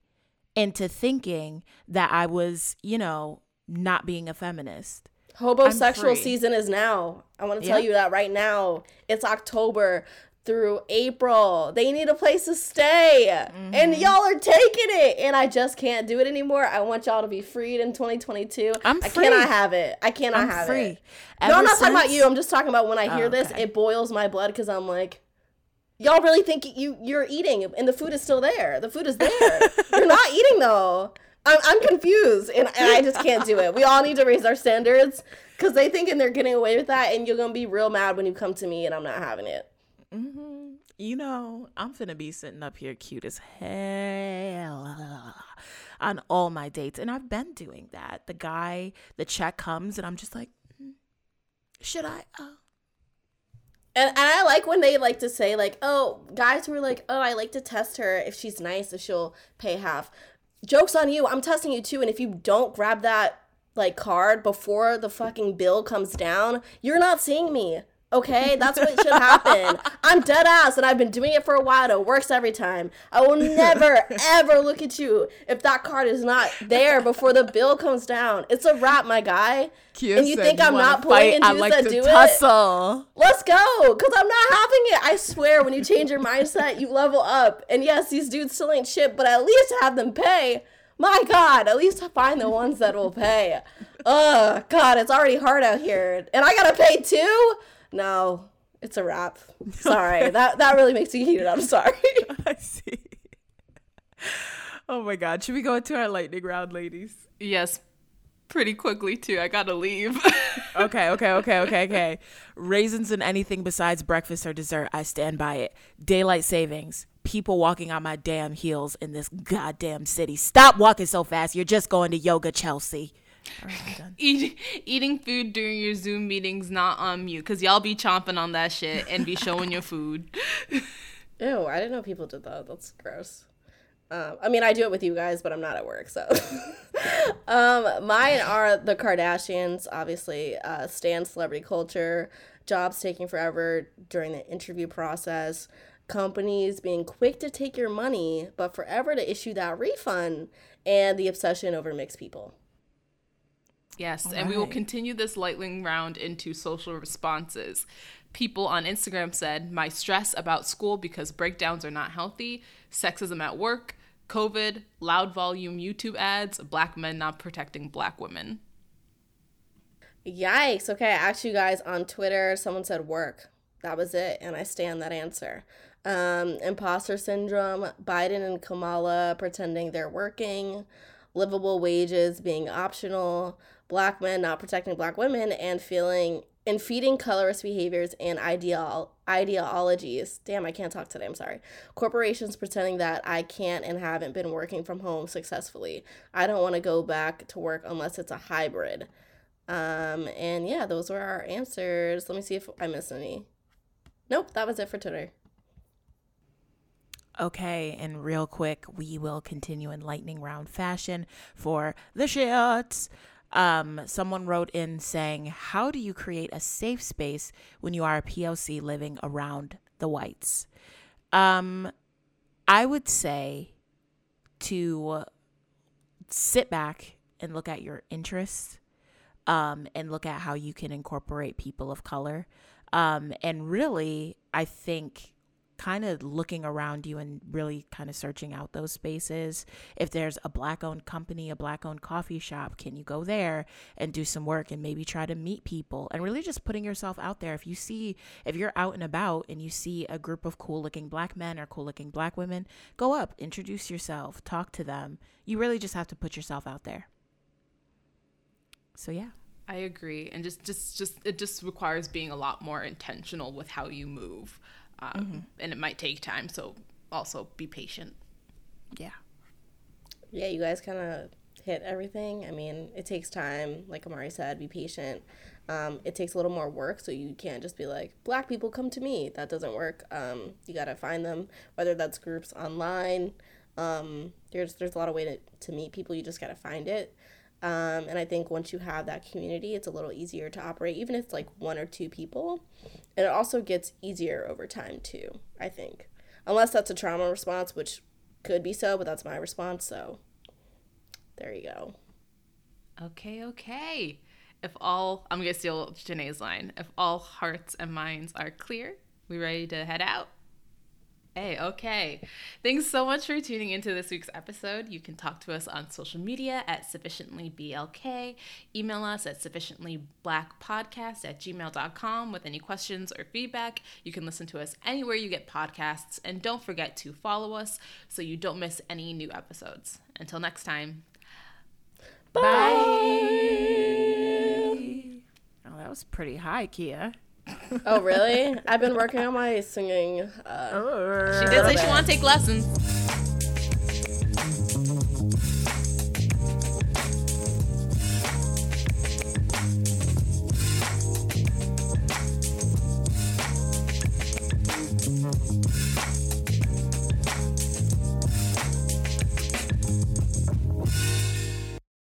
[0.55, 5.09] into thinking that I was, you know, not being a feminist.
[5.36, 7.24] Homosexual season is now.
[7.38, 8.84] I want to tell you that right now.
[9.09, 10.05] It's October
[10.44, 11.72] through April.
[11.74, 13.28] They need a place to stay.
[13.30, 13.74] Mm-hmm.
[13.74, 15.18] And y'all are taking it.
[15.18, 16.64] And I just can't do it anymore.
[16.66, 18.74] I want y'all to be freed in 2022.
[18.84, 19.96] I'm I cannot have it.
[20.02, 20.80] I cannot I'm have free.
[20.82, 20.98] it.
[21.40, 22.24] Ever no, I'm not talking about you.
[22.24, 24.86] I'm just talking about when I hear Oh, this, it boils my blood because I'm
[24.86, 25.24] like,
[26.05, 28.80] y'all really think you you're eating and the food is still there.
[28.80, 29.61] The food is there.
[29.92, 31.14] you're not eating though.
[31.46, 33.74] I'm, I'm confused and, and I just can't do it.
[33.74, 35.22] We all need to raise our standards
[35.57, 38.26] because they thinking they're getting away with that and you're gonna be real mad when
[38.26, 39.70] you come to me and I'm not having it.
[40.14, 40.74] Mm-hmm.
[40.96, 45.34] You know, I'm finna be sitting up here cute as hell
[46.00, 46.98] on all my dates.
[46.98, 48.22] And I've been doing that.
[48.26, 50.90] The guy, the check comes, and I'm just like, "Hmm,
[51.80, 52.24] should I?
[52.38, 52.59] Oh.
[53.97, 57.20] And, and I like when they like to say like, oh, guys were like, oh,
[57.20, 60.11] I like to test her if she's nice, if she'll pay half.
[60.66, 61.26] Jokes on you.
[61.26, 62.01] I'm testing you too.
[62.01, 63.40] And if you don't grab that
[63.76, 67.82] like card before the fucking bill comes down, you're not seeing me.
[68.15, 69.81] Okay, that's what should happen.
[70.05, 71.91] I'm dead ass, and I've been doing it for a while.
[71.91, 72.93] It works every time.
[73.11, 77.43] I will never, ever look at you if that card is not there before the
[77.43, 78.47] bill comes down.
[78.49, 79.71] It's a wrap, my guy.
[79.95, 81.45] Kia and you think "You I'm not pulling fight?
[81.45, 82.05] I juice like that to do it?
[83.17, 85.05] Let's go, cause I'm not having it.
[85.05, 87.65] I swear, when you change your mindset, you level up.
[87.69, 90.62] And yes, these dudes still ain't shit, but at least have them pay.
[90.99, 93.61] My God, at least find the ones that will pay.
[94.07, 97.55] Oh God, it's already hard out here, and I gotta pay too.
[97.95, 98.47] No,
[98.82, 99.38] it's a wrap.
[99.72, 101.47] Sorry, that that really makes me heated.
[101.47, 101.97] I'm sorry.
[102.47, 102.99] I see.
[104.88, 105.42] Oh my God.
[105.42, 107.14] Should we go into our lightning round, ladies?
[107.38, 107.80] Yes,
[108.49, 109.38] pretty quickly too.
[109.40, 110.20] I gotta leave.
[110.76, 112.18] Okay, okay, okay, okay, okay.
[112.57, 114.88] Raisins and anything besides breakfast or dessert.
[114.92, 115.72] I stand by it.
[116.05, 117.07] Daylight savings.
[117.22, 120.34] People walking on my damn heels in this goddamn city.
[120.34, 121.55] Stop walking so fast.
[121.55, 123.12] You're just going to yoga, Chelsea.
[123.62, 127.95] All right, Eat, eating food during your Zoom meetings not on mute, cause y'all be
[127.95, 130.30] chomping on that shit and be showing your food.
[131.40, 132.66] Ew, I didn't know people did that.
[132.66, 133.45] That's gross.
[134.11, 136.28] Um, I mean, I do it with you guys, but I'm not at work, so.
[137.49, 140.57] um, mine are the Kardashians, obviously.
[140.59, 142.30] Uh, stand celebrity culture,
[142.66, 145.68] jobs taking forever during the interview process,
[146.07, 150.49] companies being quick to take your money, but forever to issue that refund,
[150.86, 152.55] and the obsession over mixed people.
[153.99, 157.86] Yes, and we will continue this lightning round into social responses.
[158.32, 163.57] People on Instagram said, My stress about school because breakdowns are not healthy, sexism at
[163.57, 163.97] work,
[164.28, 168.59] COVID, loud volume YouTube ads, black men not protecting black women.
[170.26, 170.88] Yikes.
[170.88, 172.57] Okay, I asked you guys on Twitter.
[172.57, 173.51] Someone said work.
[173.82, 175.64] That was it, and I stand that answer.
[176.07, 180.86] Um, imposter syndrome, Biden and Kamala pretending they're working,
[181.34, 183.59] livable wages being optional,
[183.89, 190.41] black men not protecting black women, and feeling and feeding colorist behaviors and ideal ideologies.
[190.45, 191.26] Damn, I can't talk today.
[191.26, 191.61] I'm sorry.
[191.95, 196.05] Corporations pretending that I can't and haven't been working from home successfully.
[196.32, 199.09] I don't want to go back to work unless it's a hybrid.
[199.68, 202.28] Um, and yeah, those were our answers.
[202.28, 203.45] Let me see if I missed any.
[204.30, 205.32] Nope, that was it for Twitter.
[207.41, 213.09] Okay, and real quick, we will continue in lightning round fashion for the shits.
[213.55, 218.18] Um, someone wrote in saying, How do you create a safe space when you are
[218.18, 220.66] a POC living around the whites?
[221.32, 221.90] Um,
[222.68, 223.70] I would say
[224.61, 225.24] to
[226.30, 228.78] sit back and look at your interests
[229.46, 232.46] um, and look at how you can incorporate people of color.
[232.92, 235.34] Um, and really, I think
[235.77, 239.66] kind of looking around you and really kind of searching out those spaces.
[239.97, 243.66] If there's a black owned company, a black owned coffee shop, can you go there
[243.97, 247.18] and do some work and maybe try to meet people and really just putting yourself
[247.18, 247.55] out there?
[247.55, 250.83] If you see, if you're out and about and you see a group of cool
[250.83, 252.66] looking black men or cool looking black women,
[252.97, 255.18] go up, introduce yourself, talk to them.
[255.45, 257.09] You really just have to put yourself out there.
[258.97, 259.31] So, yeah.
[259.66, 263.68] I agree, and just just just it just requires being a lot more intentional with
[263.68, 264.61] how you move,
[265.14, 266.48] um, and it might take time.
[266.48, 266.74] So
[267.11, 268.14] also be patient.
[268.98, 269.11] Yeah.
[270.30, 271.30] Yeah, you guys kind of
[271.64, 272.44] hit everything.
[272.44, 273.84] I mean, it takes time.
[273.88, 275.22] Like Amari said, be patient.
[275.68, 278.68] Um, it takes a little more work, so you can't just be like, black people
[278.68, 279.30] come to me.
[279.34, 280.05] That doesn't work.
[280.11, 283.32] Um, you got to find them, whether that's groups online.
[283.78, 286.14] Um, there's, there's a lot of way to, to meet people.
[286.14, 287.14] You just got to find it.
[287.62, 290.96] Um, and I think once you have that community, it's a little easier to operate,
[290.96, 292.62] even if it's like one or two people.
[293.16, 296.09] And it also gets easier over time, too, I think.
[296.46, 298.02] Unless that's a trauma response, which
[298.42, 299.86] could be so, but that's my response.
[299.86, 300.18] So
[301.36, 301.94] there you go.
[303.02, 304.20] Okay, okay.
[304.62, 306.72] If all I'm gonna steal Janae's line.
[306.76, 308.94] If all hearts and minds are clear,
[309.28, 310.28] we ready to head out?
[311.35, 312.20] Hey, okay.
[312.62, 314.89] Thanks so much for tuning into this week's episode.
[314.89, 318.37] You can talk to us on social media at sufficientlyblk.
[318.76, 323.82] Email us at sufficientlyblackpodcast at gmail.com with any questions or feedback.
[324.05, 326.20] You can listen to us anywhere you get podcasts.
[326.24, 329.99] And don't forget to follow us so you don't miss any new episodes.
[330.20, 331.03] Until next time.
[332.32, 332.43] Bye.
[335.66, 337.12] Oh, that was pretty high, Kia.
[337.86, 338.57] Oh, really?
[338.66, 340.22] I've been working on my singing.
[340.47, 342.64] Uh, She did say she want to take lessons.